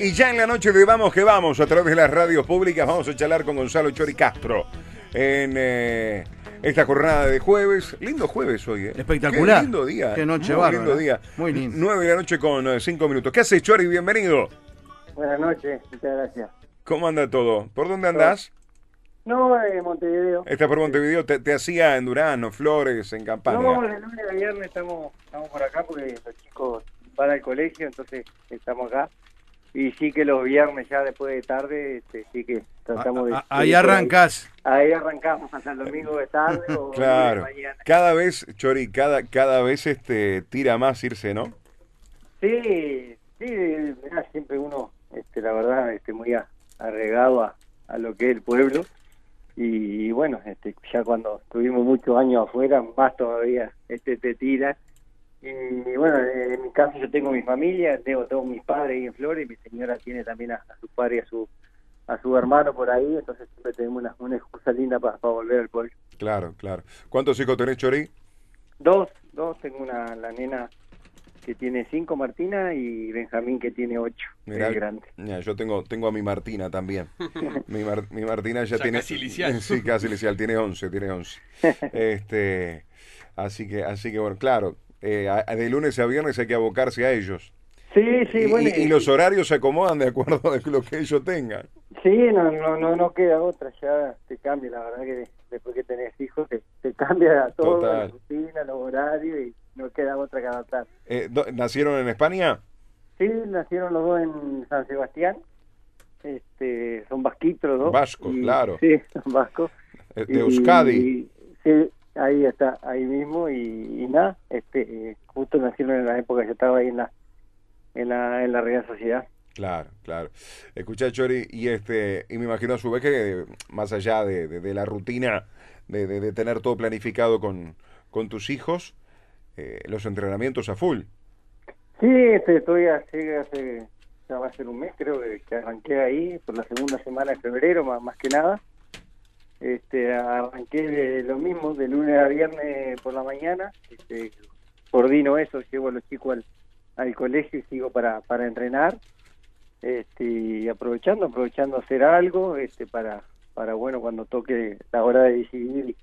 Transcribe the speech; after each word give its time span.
Y 0.00 0.12
ya 0.12 0.30
en 0.30 0.36
la 0.36 0.46
noche 0.46 0.70
de 0.70 0.84
Vamos 0.84 1.12
que 1.12 1.24
Vamos, 1.24 1.58
a 1.58 1.66
través 1.66 1.86
de 1.86 1.96
las 1.96 2.08
radios 2.08 2.46
públicas, 2.46 2.86
vamos 2.86 3.08
a 3.08 3.16
charlar 3.16 3.44
con 3.44 3.56
Gonzalo 3.56 3.90
Chori 3.90 4.14
Castro 4.14 4.66
en 5.12 5.54
eh, 5.56 6.22
esta 6.62 6.84
jornada 6.84 7.26
de 7.26 7.40
jueves. 7.40 7.96
Lindo 7.98 8.28
jueves 8.28 8.68
hoy, 8.68 8.86
¿eh? 8.86 8.92
Espectacular. 8.96 9.56
Qué 9.56 9.62
lindo 9.62 9.84
día. 9.84 10.14
Qué 10.14 10.24
noche 10.24 10.54
Muy 10.54 10.70
lindo 10.70 10.96
día. 10.96 11.20
Muy 11.36 11.52
lindo. 11.52 11.76
9 11.80 12.04
de 12.04 12.10
la 12.10 12.16
noche 12.16 12.38
con 12.38 12.80
5 12.80 13.08
minutos. 13.08 13.32
¿Qué 13.32 13.40
haces, 13.40 13.60
Chori? 13.60 13.88
Bienvenido. 13.88 14.48
Buenas 15.16 15.40
noches, 15.40 15.80
muchas 15.90 16.16
gracias. 16.16 16.50
¿Cómo 16.84 17.08
anda 17.08 17.28
todo? 17.28 17.68
¿Por 17.74 17.88
dónde 17.88 18.06
andás? 18.06 18.52
No, 19.24 19.60
eh, 19.60 19.82
Montevideo. 19.82 20.44
Estás 20.46 20.68
por 20.68 20.78
Montevideo. 20.78 21.24
Te, 21.24 21.40
te 21.40 21.54
hacía 21.54 21.96
en 21.96 22.04
Durano, 22.04 22.52
Flores, 22.52 23.12
en 23.14 23.24
Campania. 23.24 23.60
No, 23.60 23.82
de 23.82 23.98
lunes 23.98 24.26
a 24.30 24.32
viernes 24.32 24.66
estamos, 24.68 25.12
estamos 25.24 25.48
por 25.48 25.60
acá 25.60 25.82
porque 25.82 26.14
los 26.24 26.36
chicos 26.36 26.84
van 27.16 27.30
al 27.30 27.40
colegio, 27.40 27.88
entonces 27.88 28.24
estamos 28.48 28.92
acá. 28.92 29.10
Y 29.80 29.92
sí 29.92 30.10
que 30.10 30.24
los 30.24 30.42
viernes 30.42 30.88
ya 30.88 31.02
después 31.02 31.32
de 31.36 31.42
tarde, 31.42 31.98
este, 31.98 32.26
sí 32.32 32.42
que 32.42 32.62
tratamos 32.84 33.28
de... 33.28 33.34
A- 33.36 33.38
a- 33.38 33.58
Ahí 33.60 33.70
de- 33.70 33.76
arrancas. 33.76 34.50
Ahí 34.64 34.90
arrancamos, 34.90 35.54
hasta 35.54 35.70
el 35.70 35.78
domingo 35.78 36.16
de 36.16 36.26
tarde 36.26 36.74
o 36.76 36.90
Claro. 36.90 37.44
de 37.44 37.52
mañana. 37.54 37.76
Cada 37.84 38.12
vez, 38.12 38.44
Chori, 38.56 38.90
cada, 38.90 39.22
cada 39.22 39.62
vez 39.62 39.86
este 39.86 40.42
tira 40.42 40.78
más 40.78 41.04
irse, 41.04 41.32
¿no? 41.32 41.52
Sí, 42.40 43.16
sí, 43.38 43.44
mirá, 43.46 44.24
siempre 44.32 44.58
uno, 44.58 44.90
este, 45.14 45.40
la 45.42 45.52
verdad, 45.52 45.92
este, 45.92 46.12
muy 46.12 46.34
arregado 46.80 47.42
a, 47.44 47.54
a 47.86 47.98
lo 47.98 48.16
que 48.16 48.30
es 48.30 48.36
el 48.36 48.42
pueblo. 48.42 48.84
Y, 49.56 50.10
bueno, 50.12 50.40
este, 50.44 50.74
ya 50.92 51.04
cuando 51.04 51.40
estuvimos 51.44 51.84
muchos 51.84 52.16
años 52.16 52.48
afuera, 52.48 52.82
más 52.96 53.16
todavía 53.16 53.70
este, 53.88 54.16
te 54.16 54.34
tira. 54.34 54.76
Y 55.40 55.96
bueno, 55.96 56.18
en 56.18 56.62
mi 56.62 56.72
caso 56.72 56.98
yo 56.98 57.10
tengo 57.10 57.30
mi 57.30 57.42
familia, 57.42 58.00
tengo 58.02 58.26
todos 58.26 58.44
mis 58.44 58.62
padres 58.64 58.96
ahí 58.96 59.06
en 59.06 59.14
Flores, 59.14 59.44
y 59.46 59.48
mi 59.48 59.56
señora 59.56 59.98
tiene 59.98 60.24
también 60.24 60.52
a, 60.52 60.56
a 60.56 60.76
su 60.80 60.88
padre 60.88 61.16
y 61.16 61.18
a 61.20 61.26
su, 61.26 61.48
a 62.08 62.20
su 62.20 62.36
hermano 62.36 62.74
por 62.74 62.90
ahí, 62.90 63.16
entonces 63.16 63.48
siempre 63.54 63.72
tenemos 63.74 64.02
una, 64.02 64.16
una 64.18 64.36
excusa 64.36 64.72
linda 64.72 64.98
para 64.98 65.18
volver 65.18 65.60
al 65.60 65.68
pueblo. 65.68 65.92
Claro, 66.18 66.54
claro. 66.56 66.82
¿Cuántos 67.08 67.38
hijos 67.40 67.56
tenés, 67.56 67.76
Chori? 67.76 68.10
Dos, 68.78 69.08
dos, 69.32 69.58
tengo 69.60 69.78
una, 69.78 70.14
la 70.16 70.32
nena 70.32 70.70
que 71.44 71.54
tiene 71.54 71.86
cinco, 71.90 72.16
Martina, 72.16 72.74
y 72.74 73.12
Benjamín 73.12 73.58
que 73.58 73.70
tiene 73.70 73.98
ocho, 73.98 74.26
Mirá, 74.46 74.68
es 74.68 74.74
grande. 74.74 75.06
mira, 75.16 75.40
yo 75.40 75.56
tengo, 75.56 75.84
tengo 75.84 76.08
a 76.08 76.12
mi 76.12 76.22
Martina 76.22 76.70
también. 76.70 77.08
mi, 77.66 77.84
Mar- 77.84 78.06
mi 78.10 78.22
Martina 78.24 78.64
ya, 78.64 78.76
Ya 78.76 78.82
tiene. 78.82 78.98
casi 78.98 79.18
licial. 79.18 79.60
Sí, 79.60 79.82
casi 79.82 80.08
licial, 80.08 80.36
tiene 80.36 80.56
11, 80.56 80.90
tiene 80.90 81.10
11. 81.10 81.40
este, 81.92 82.84
así 83.36 83.68
que, 83.68 83.82
así 83.84 84.10
que 84.12 84.18
bueno, 84.18 84.36
claro, 84.38 84.76
eh, 85.02 85.28
a- 85.28 85.44
de 85.54 85.68
lunes 85.70 85.98
a 85.98 86.06
viernes 86.06 86.38
hay 86.38 86.46
que 86.46 86.54
abocarse 86.54 87.04
a 87.06 87.12
ellos. 87.12 87.52
Sí, 87.94 88.04
sí, 88.32 88.38
y, 88.40 88.46
bueno. 88.50 88.68
y- 88.68 88.82
y 88.82 88.88
los 88.88 89.08
horarios 89.08 89.48
se 89.48 89.54
acomodan 89.54 89.98
de 89.98 90.08
acuerdo 90.08 90.40
a 90.52 90.56
lo 90.70 90.82
que 90.82 90.98
ellos 90.98 91.24
tengan. 91.24 91.66
Sí, 92.02 92.10
no, 92.32 92.50
no, 92.52 92.76
no, 92.78 92.94
no 92.96 93.12
queda 93.14 93.40
otra, 93.40 93.72
ya 93.80 94.14
te 94.28 94.36
cambia, 94.36 94.70
la 94.70 94.80
verdad 94.84 95.02
que 95.04 95.24
después 95.50 95.74
que 95.74 95.82
tenés 95.84 96.12
hijos 96.20 96.48
te, 96.48 96.60
te 96.82 96.92
cambia 96.92 97.52
todo, 97.56 97.80
Total. 97.80 97.98
la 97.98 98.06
rutina, 98.08 98.64
los 98.64 98.76
horarios 98.76 99.38
y 99.40 99.54
no 99.74 99.90
queda 99.90 100.16
otra 100.16 100.40
que 100.40 100.46
adaptar. 100.46 100.86
Eh, 101.06 101.28
¿Nacieron 101.54 101.98
en 101.98 102.08
España? 102.08 102.60
Sí, 103.16 103.28
nacieron 103.46 103.92
los 103.94 104.04
dos 104.06 104.20
en 104.20 104.66
San 104.68 104.86
Sebastián, 104.86 105.38
este, 106.22 107.04
son 107.08 107.22
vasquitos 107.22 107.70
los 107.70 107.78
dos. 107.80 107.92
Vascos, 107.92 108.34
y- 108.34 108.42
claro. 108.42 108.76
Sí, 108.80 109.00
son 109.12 109.32
vascos. 109.32 109.70
Eh, 110.14 110.24
De 110.26 110.40
Euskadi. 110.40 111.28
sí, 111.64 111.90
ahí 112.18 112.44
está, 112.44 112.78
ahí 112.82 113.04
mismo 113.04 113.48
y, 113.48 114.02
y 114.02 114.06
nada, 114.08 114.36
este, 114.50 114.82
eh, 115.10 115.16
justo 115.26 115.58
nacieron 115.58 115.96
en 115.96 116.06
la 116.06 116.18
época 116.18 116.42
que 116.42 116.48
yo 116.48 116.52
estaba 116.52 116.78
ahí 116.78 116.88
en 116.88 116.96
la, 116.98 117.10
en 117.94 118.08
la, 118.10 118.44
en 118.44 118.52
la 118.52 118.60
Real 118.60 118.86
Sociedad. 118.86 119.26
Claro, 119.54 119.90
claro. 120.04 120.30
Escuchá, 120.74 121.10
Chori, 121.10 121.46
y 121.50 121.68
este, 121.68 122.26
y 122.28 122.38
me 122.38 122.44
imagino 122.44 122.74
a 122.74 122.78
su 122.78 122.90
vez 122.90 123.02
que 123.02 123.44
más 123.70 123.92
allá 123.92 124.24
de, 124.24 124.46
de- 124.46 124.60
de 124.60 124.74
la 124.74 124.84
rutina 124.84 125.46
de, 125.88 126.06
de- 126.06 126.20
de 126.20 126.32
tener 126.32 126.60
todo 126.60 126.76
planificado 126.76 127.40
con, 127.40 127.74
con 128.10 128.28
tus 128.28 128.50
hijos, 128.50 128.94
eh, 129.56 129.80
los 129.86 130.06
entrenamientos 130.06 130.68
a 130.68 130.76
full. 130.76 131.00
Sí, 132.00 132.06
este, 132.08 132.58
estoy 132.58 132.86
hace, 132.86 133.38
hace, 133.38 133.88
ya 134.28 134.38
va 134.38 134.46
a 134.46 134.52
ser 134.52 134.68
un 134.68 134.78
mes, 134.78 134.92
creo 134.96 135.20
que, 135.20 135.40
que 135.40 135.56
arranqué 135.56 135.98
ahí 136.00 136.38
por 136.44 136.56
la 136.56 136.62
segunda 136.64 137.02
semana 137.02 137.32
de 137.32 137.38
febrero, 137.40 137.82
más, 137.82 138.00
más 138.00 138.16
que 138.16 138.28
nada. 138.28 138.60
Este, 139.60 140.14
arranqué 140.14 140.82
de 140.82 141.22
lo 141.24 141.36
mismo, 141.36 141.74
de 141.74 141.88
lunes 141.88 142.16
a 142.16 142.28
viernes 142.28 143.00
por 143.00 143.14
la 143.14 143.22
mañana. 143.22 143.72
Este, 143.90 144.30
coordino 144.90 145.38
eso, 145.38 145.60
llevo 145.72 145.88
a 145.88 145.92
los 145.92 146.08
chicos 146.08 146.38
al, 146.96 147.14
colegio 147.14 147.58
y 147.58 147.62
sigo 147.62 147.90
para, 147.90 148.20
para 148.20 148.46
entrenar. 148.46 148.98
Este, 149.82 150.68
aprovechando, 150.70 151.26
aprovechando 151.26 151.76
hacer 151.76 152.02
algo, 152.02 152.56
este, 152.56 152.86
para, 152.86 153.22
para 153.54 153.74
bueno, 153.74 154.00
cuando 154.00 154.24
toque 154.24 154.78
la 154.92 155.04
hora 155.04 155.24
de 155.24 155.38
decidir 155.38 155.96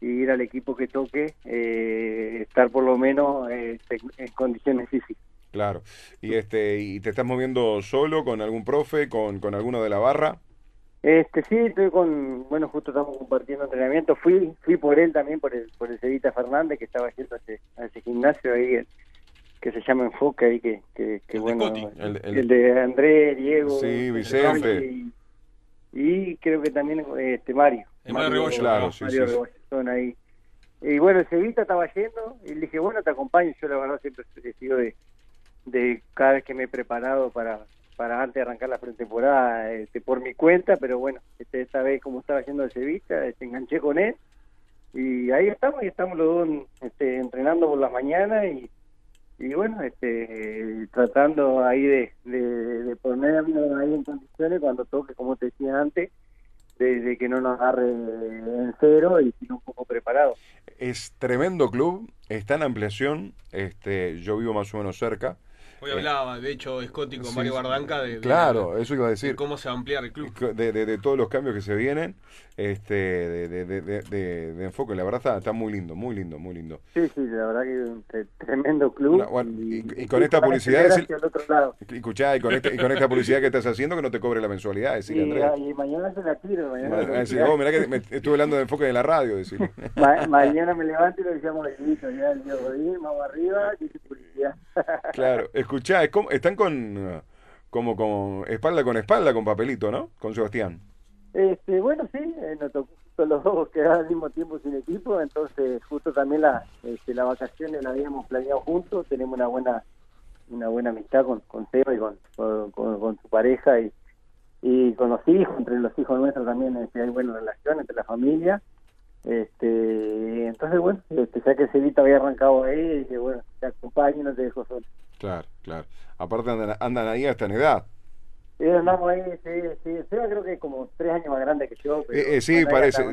y 0.00 0.06
ir 0.06 0.30
al 0.30 0.40
equipo 0.40 0.76
que 0.76 0.86
toque, 0.86 1.34
eh, 1.44 2.38
estar 2.42 2.70
por 2.70 2.84
lo 2.84 2.96
menos 2.96 3.50
en, 3.50 3.80
en 4.16 4.28
condiciones 4.28 4.88
físicas. 4.88 5.22
Claro. 5.50 5.82
Y 6.20 6.34
este, 6.34 6.78
y 6.80 7.00
te 7.00 7.10
estás 7.10 7.24
moviendo 7.24 7.80
solo 7.82 8.24
con 8.24 8.40
algún 8.42 8.64
profe, 8.64 9.08
con, 9.08 9.40
con 9.40 9.54
alguno 9.54 9.82
de 9.82 9.90
la 9.90 9.98
barra. 9.98 10.38
Este 11.02 11.44
sí, 11.48 11.56
estoy 11.56 11.90
con, 11.90 12.48
bueno, 12.48 12.68
justo 12.68 12.90
estamos 12.90 13.16
compartiendo 13.18 13.64
entrenamiento. 13.64 14.16
Fui, 14.16 14.52
fui 14.62 14.76
por 14.76 14.98
él 14.98 15.12
también, 15.12 15.38
por 15.38 15.54
el, 15.54 15.70
por 15.78 15.90
el 15.90 15.98
Cevita 16.00 16.32
Fernández 16.32 16.78
que 16.78 16.86
estaba 16.86 17.08
haciendo 17.08 17.36
ese, 17.36 17.60
a 17.76 17.84
ese 17.84 18.00
gimnasio 18.02 18.52
ahí 18.52 18.84
que 19.60 19.72
se 19.72 19.80
llama 19.86 20.04
Enfoque 20.06 20.44
ahí 20.44 20.60
que, 20.60 20.82
que, 20.94 21.22
que 21.26 21.36
El 21.38 21.44
de 21.44 21.54
bueno, 21.54 21.66
Scotty. 21.66 22.00
El- 22.00 22.16
el, 22.24 22.38
el- 22.38 22.48
de 22.48 22.80
Andrés, 22.80 23.36
Diego, 23.36 23.70
Sí, 23.70 24.10
Vicente. 24.10 24.86
y, 24.86 25.12
y 25.92 26.36
creo 26.38 26.60
que 26.62 26.70
también 26.70 27.04
este 27.18 27.54
Mario. 27.54 27.86
El 28.04 28.14
Mario 28.14 28.30
Rebollo, 28.30 28.58
claro, 28.58 28.92
sí, 28.92 29.04
Mario 29.04 29.26
sí. 29.26 29.32
Rebollo, 29.32 29.52
son 29.70 29.88
ahí. 29.88 30.16
Y 30.80 30.98
bueno, 30.98 31.20
el 31.20 31.26
Cevita 31.26 31.62
estaba 31.62 31.92
yendo 31.92 32.38
y 32.44 32.54
le 32.54 32.60
dije, 32.62 32.78
bueno, 32.78 33.02
te 33.02 33.10
acompaño. 33.10 33.52
Yo 33.60 33.68
la 33.68 33.78
verdad 33.78 34.00
siempre 34.00 34.24
he 34.44 34.52
sido 34.54 34.76
de, 34.78 34.96
de 35.64 36.02
cada 36.14 36.34
vez 36.34 36.44
que 36.44 36.54
me 36.54 36.64
he 36.64 36.68
preparado 36.68 37.30
para 37.30 37.66
para 37.98 38.22
antes 38.22 38.36
de 38.36 38.42
arrancar 38.42 38.68
la 38.68 38.78
pretemporada 38.78 39.72
este, 39.72 40.00
por 40.00 40.22
mi 40.22 40.32
cuenta, 40.32 40.76
pero 40.76 41.00
bueno, 41.00 41.20
este, 41.40 41.62
esta 41.62 41.82
vez 41.82 42.00
como 42.00 42.20
estaba 42.20 42.42
yendo 42.42 42.62
el 42.62 42.70
Sevilla, 42.70 43.26
este, 43.26 43.44
enganché 43.44 43.80
con 43.80 43.98
él 43.98 44.14
y 44.94 45.32
ahí 45.32 45.48
estamos, 45.48 45.82
y 45.82 45.88
estamos 45.88 46.16
los 46.16 46.26
dos 46.48 46.66
este, 46.80 47.16
entrenando 47.16 47.66
por 47.66 47.78
las 47.78 47.90
mañanas 47.90 48.44
y, 48.46 48.70
y 49.40 49.52
bueno, 49.52 49.82
este, 49.82 50.86
tratando 50.92 51.64
ahí 51.64 51.82
de, 51.82 52.12
de, 52.24 52.40
de 52.84 52.96
ponernos 52.96 53.80
ahí 53.80 53.92
en 53.92 54.04
condiciones 54.04 54.60
cuando 54.60 54.84
toque, 54.84 55.14
como 55.14 55.34
te 55.34 55.46
decía 55.46 55.80
antes, 55.80 56.10
de, 56.78 57.00
de 57.00 57.18
que 57.18 57.28
no 57.28 57.40
nos 57.40 57.60
agarre 57.60 57.90
en 57.90 58.72
cero 58.78 59.20
y 59.20 59.34
sino 59.40 59.56
un 59.56 59.60
poco 59.62 59.84
preparado. 59.84 60.34
Es 60.78 61.12
tremendo 61.18 61.68
club, 61.70 62.08
está 62.28 62.54
en 62.54 62.62
ampliación. 62.62 63.34
Este, 63.50 64.20
yo 64.20 64.38
vivo 64.38 64.54
más 64.54 64.72
o 64.72 64.78
menos 64.78 64.96
cerca. 64.96 65.36
Hoy 65.80 65.90
hablaba, 65.92 66.38
de 66.40 66.50
hecho, 66.50 66.82
Scotty 66.82 67.16
con 67.18 67.26
Sí, 67.26 67.36
Mario. 67.36 67.54
Bardanca 67.54 68.02
de, 68.02 68.14
de- 68.14 68.20
Claro, 68.20 68.76
eso 68.78 68.94
iba 68.94 69.04
a 69.04 69.08
de 69.08 69.12
decir. 69.14 69.36
cómo 69.36 69.56
se 69.56 69.68
va 69.68 69.74
a 69.74 69.78
ampliar 69.78 70.04
el 70.04 70.12
club. 70.12 70.32
de, 70.54 70.72
de- 70.72 70.86
de 70.86 70.98
todos 70.98 71.16
los 71.16 71.28
cambios 71.28 71.54
que 71.54 71.60
se 71.60 71.74
vienen, 71.76 72.16
este, 72.56 72.94
de, 72.94 73.48
de, 73.48 73.64
de, 73.64 73.80
de- 73.82 74.02
de- 74.02 74.54
de 74.54 74.64
enfoque. 74.64 74.94
La 74.96 75.04
verdad 75.04 75.18
está, 75.18 75.38
está 75.38 75.52
muy 75.52 75.72
lindo, 75.72 75.94
muy 75.94 76.16
lindo, 76.16 76.38
muy 76.38 76.54
lindo. 76.54 76.80
Sí, 76.94 77.06
sí, 77.14 77.20
la 77.26 77.46
verdad 77.46 77.62
que 77.62 77.82
es 77.84 77.88
un 77.88 78.04
tre- 78.06 78.26
tremendo 78.38 78.92
club. 78.92 79.14
Una- 79.14 79.26
bueno, 79.26 79.50
y- 79.60 79.84
y 79.96 80.06
con 80.08 80.22
esta 80.22 80.40
publicidad 80.40 80.86
es 80.86 80.96
el- 80.96 81.06
otro 81.14 81.42
lado. 81.48 81.76
Y 81.88 81.96
escuchá, 81.96 82.36
y 82.36 82.40
con, 82.40 82.52
este- 82.54 82.74
y 82.74 82.78
con 82.78 82.90
esta 82.90 83.08
publicidad 83.08 83.38
que 83.40 83.46
estás 83.46 83.66
haciendo, 83.66 83.94
que 83.94 84.02
no 84.02 84.10
te 84.10 84.18
cobre 84.18 84.40
la 84.40 84.48
mensualidad, 84.48 84.94
decirle 84.96 85.26
Y, 85.26 85.30
Andrés. 85.42 85.52
y 85.70 85.74
mañana 85.74 86.12
se 86.12 86.22
la 86.22 86.34
tiro, 86.34 86.70
mañana, 86.70 86.96
Ma- 86.96 87.02
la 87.02 87.24
tiro. 87.24 87.46
vos, 87.46 87.58
mirá 87.58 87.70
que 87.70 87.86
me, 87.86 87.96
estuve 87.98 88.32
hablando 88.34 88.56
de 88.56 88.62
enfoque 88.62 88.84
de 88.84 88.92
la 88.92 89.02
radio, 89.04 89.36
decirle. 89.36 89.70
Ma- 89.96 90.26
mañana 90.26 90.74
me 90.74 90.84
levanto 90.84 91.20
y 91.20 91.24
lo 91.24 91.30
grito, 91.78 92.10
ya 92.10 92.32
el 92.32 92.42
Rodríguez, 92.44 92.98
vamos 93.00 93.22
arriba. 93.28 93.72
Claro, 95.12 95.48
escuchá, 95.52 96.04
es 96.04 96.10
como- 96.10 96.30
están 96.30 96.56
con 96.56 97.22
como 97.70 97.96
con 97.96 98.44
espalda 98.48 98.82
con 98.82 98.96
espalda 98.96 99.34
con 99.34 99.44
papelito, 99.44 99.90
¿no? 99.90 100.10
Con 100.18 100.34
Sebastián. 100.34 100.80
Este, 101.34 101.80
bueno, 101.80 102.08
sí, 102.12 102.18
eh, 102.18 102.56
nos 102.58 102.72
tocó 102.72 102.88
los 103.18 103.42
dos 103.44 103.68
quedar 103.70 103.98
al 103.98 104.08
mismo 104.08 104.30
tiempo 104.30 104.58
sin 104.60 104.74
equipo, 104.74 105.20
entonces 105.20 105.84
justo 105.84 106.12
también 106.12 106.42
la, 106.42 106.64
este, 106.82 107.12
las 107.14 107.26
vacaciones 107.26 107.82
la 107.82 107.90
habíamos 107.90 108.26
planeado 108.26 108.60
juntos, 108.60 109.06
tenemos 109.08 109.34
una 109.36 109.46
buena 109.48 109.82
una 110.50 110.68
buena 110.68 110.90
amistad 110.90 111.26
con, 111.26 111.40
con 111.40 111.68
Seba 111.70 111.92
y 111.94 111.98
con- 111.98 112.70
con 112.70 113.18
su 113.20 113.28
pareja 113.28 113.80
y, 113.80 113.92
y 114.62 114.94
con 114.94 115.10
los 115.10 115.20
hijos, 115.28 115.54
entre 115.58 115.78
los 115.78 115.92
hijos 115.98 116.18
nuestros 116.18 116.46
también 116.46 116.74
este, 116.78 117.02
hay 117.02 117.10
buena 117.10 117.34
relación 117.34 117.80
entre 117.80 117.94
la 117.94 118.04
familia. 118.04 118.62
Este, 119.24 120.46
entonces, 120.46 120.78
bueno, 120.80 121.00
este, 121.10 121.40
ya 121.44 121.54
que 121.54 121.66
Cevita 121.68 122.02
había 122.02 122.16
arrancado 122.16 122.64
ahí, 122.64 122.98
dije, 123.00 123.18
bueno, 123.18 123.42
te 123.60 123.66
acompaño 123.66 124.20
y 124.20 124.24
no 124.24 124.34
te 124.34 124.42
dejo 124.42 124.64
solo. 124.64 124.84
Claro, 125.18 125.46
claro. 125.62 125.84
Aparte 126.18 126.50
andan, 126.50 126.76
andan 126.80 127.08
ahí 127.08 127.26
hasta 127.26 127.44
en 127.44 127.52
edad. 127.52 127.84
Eh, 128.60 128.72
andamos 128.76 129.08
ahí, 129.08 129.22
sí, 129.44 129.50
sí. 129.84 129.90
Seba 130.10 130.26
creo 130.26 130.42
que 130.42 130.54
es 130.54 130.58
como 130.58 130.90
tres 130.96 131.12
años 131.12 131.28
más 131.28 131.40
grande 131.40 131.68
que 131.68 131.76
yo. 131.84 132.02
Pero 132.08 132.18
Eh, 132.18 132.36
eh, 132.36 132.40
sí, 132.40 132.64
parece. 132.66 133.04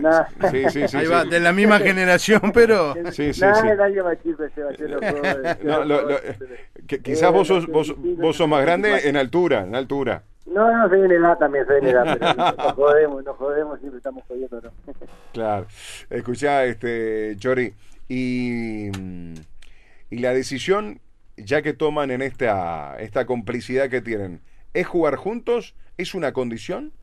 Sí, 0.50 0.63
sí, 0.72 0.88
sí. 0.88 0.98
Ahí 0.98 1.06
sí. 1.06 1.12
va, 1.12 1.24
de 1.24 1.40
la 1.40 1.54
misma 1.54 1.78
generación, 1.80 2.42
pero... 2.54 2.96
Sí, 3.12 3.31
sí, 3.34 3.42
Nada, 3.42 3.62
sí. 3.62 3.68
el 3.68 3.80
año 3.81 4.04
más 4.06 4.18
chico, 4.24 4.44
Seba, 4.56 4.72
yo 4.74 4.88
no 4.88 5.00
puedo- 5.00 5.44
yo 5.44 5.63
No, 5.63 5.80
no 5.80 5.86
lo- 5.86 6.02
puedo- 6.04 6.10
lo- 6.10 6.88
que- 6.88 7.00
quizás 7.00 7.31
vos 7.31 7.48
sos, 7.48 7.68
vos, 7.68 7.94
vos 7.98 8.36
sos 8.36 8.48
más 8.48 8.62
grande 8.63 9.07
en 9.07 9.18
altura, 9.18 9.62
en 9.62 9.75
altura. 9.75 10.24
No, 10.45 10.71
no, 10.71 10.88
soy 10.89 11.01
en 11.01 11.12
edad 11.12 11.38
también, 11.38 11.65
soy 11.65 11.77
en 11.80 11.88
edad, 11.88 12.18
pero 12.19 12.33
nos 12.57 12.74
jodemos, 12.74 13.24
nos 13.24 13.36
jodemos, 13.38 13.80
siempre 13.80 13.97
estamos 13.97 14.24
jodiendo, 14.27 14.62
¿no? 14.62 14.71
Claro. 15.33 15.65
Escuchá, 16.09 16.65
este, 16.65 17.36
Chori, 17.38 17.74
y, 18.07 18.88
y 20.09 20.19
la 20.19 20.33
decisión, 20.33 21.00
ya 21.36 21.62
que 21.62 21.74
toman 21.74 22.12
en 22.12 22.21
esta, 22.21 22.95
esta 23.00 23.25
complicidad 23.25 23.89
que 23.89 24.01
tienen, 24.01 24.42
¿es 24.74 24.88
jugar 24.88 25.15
juntos? 25.15 25.75
¿Es 25.97 26.13
una 26.13 26.31
condición? 26.31 26.94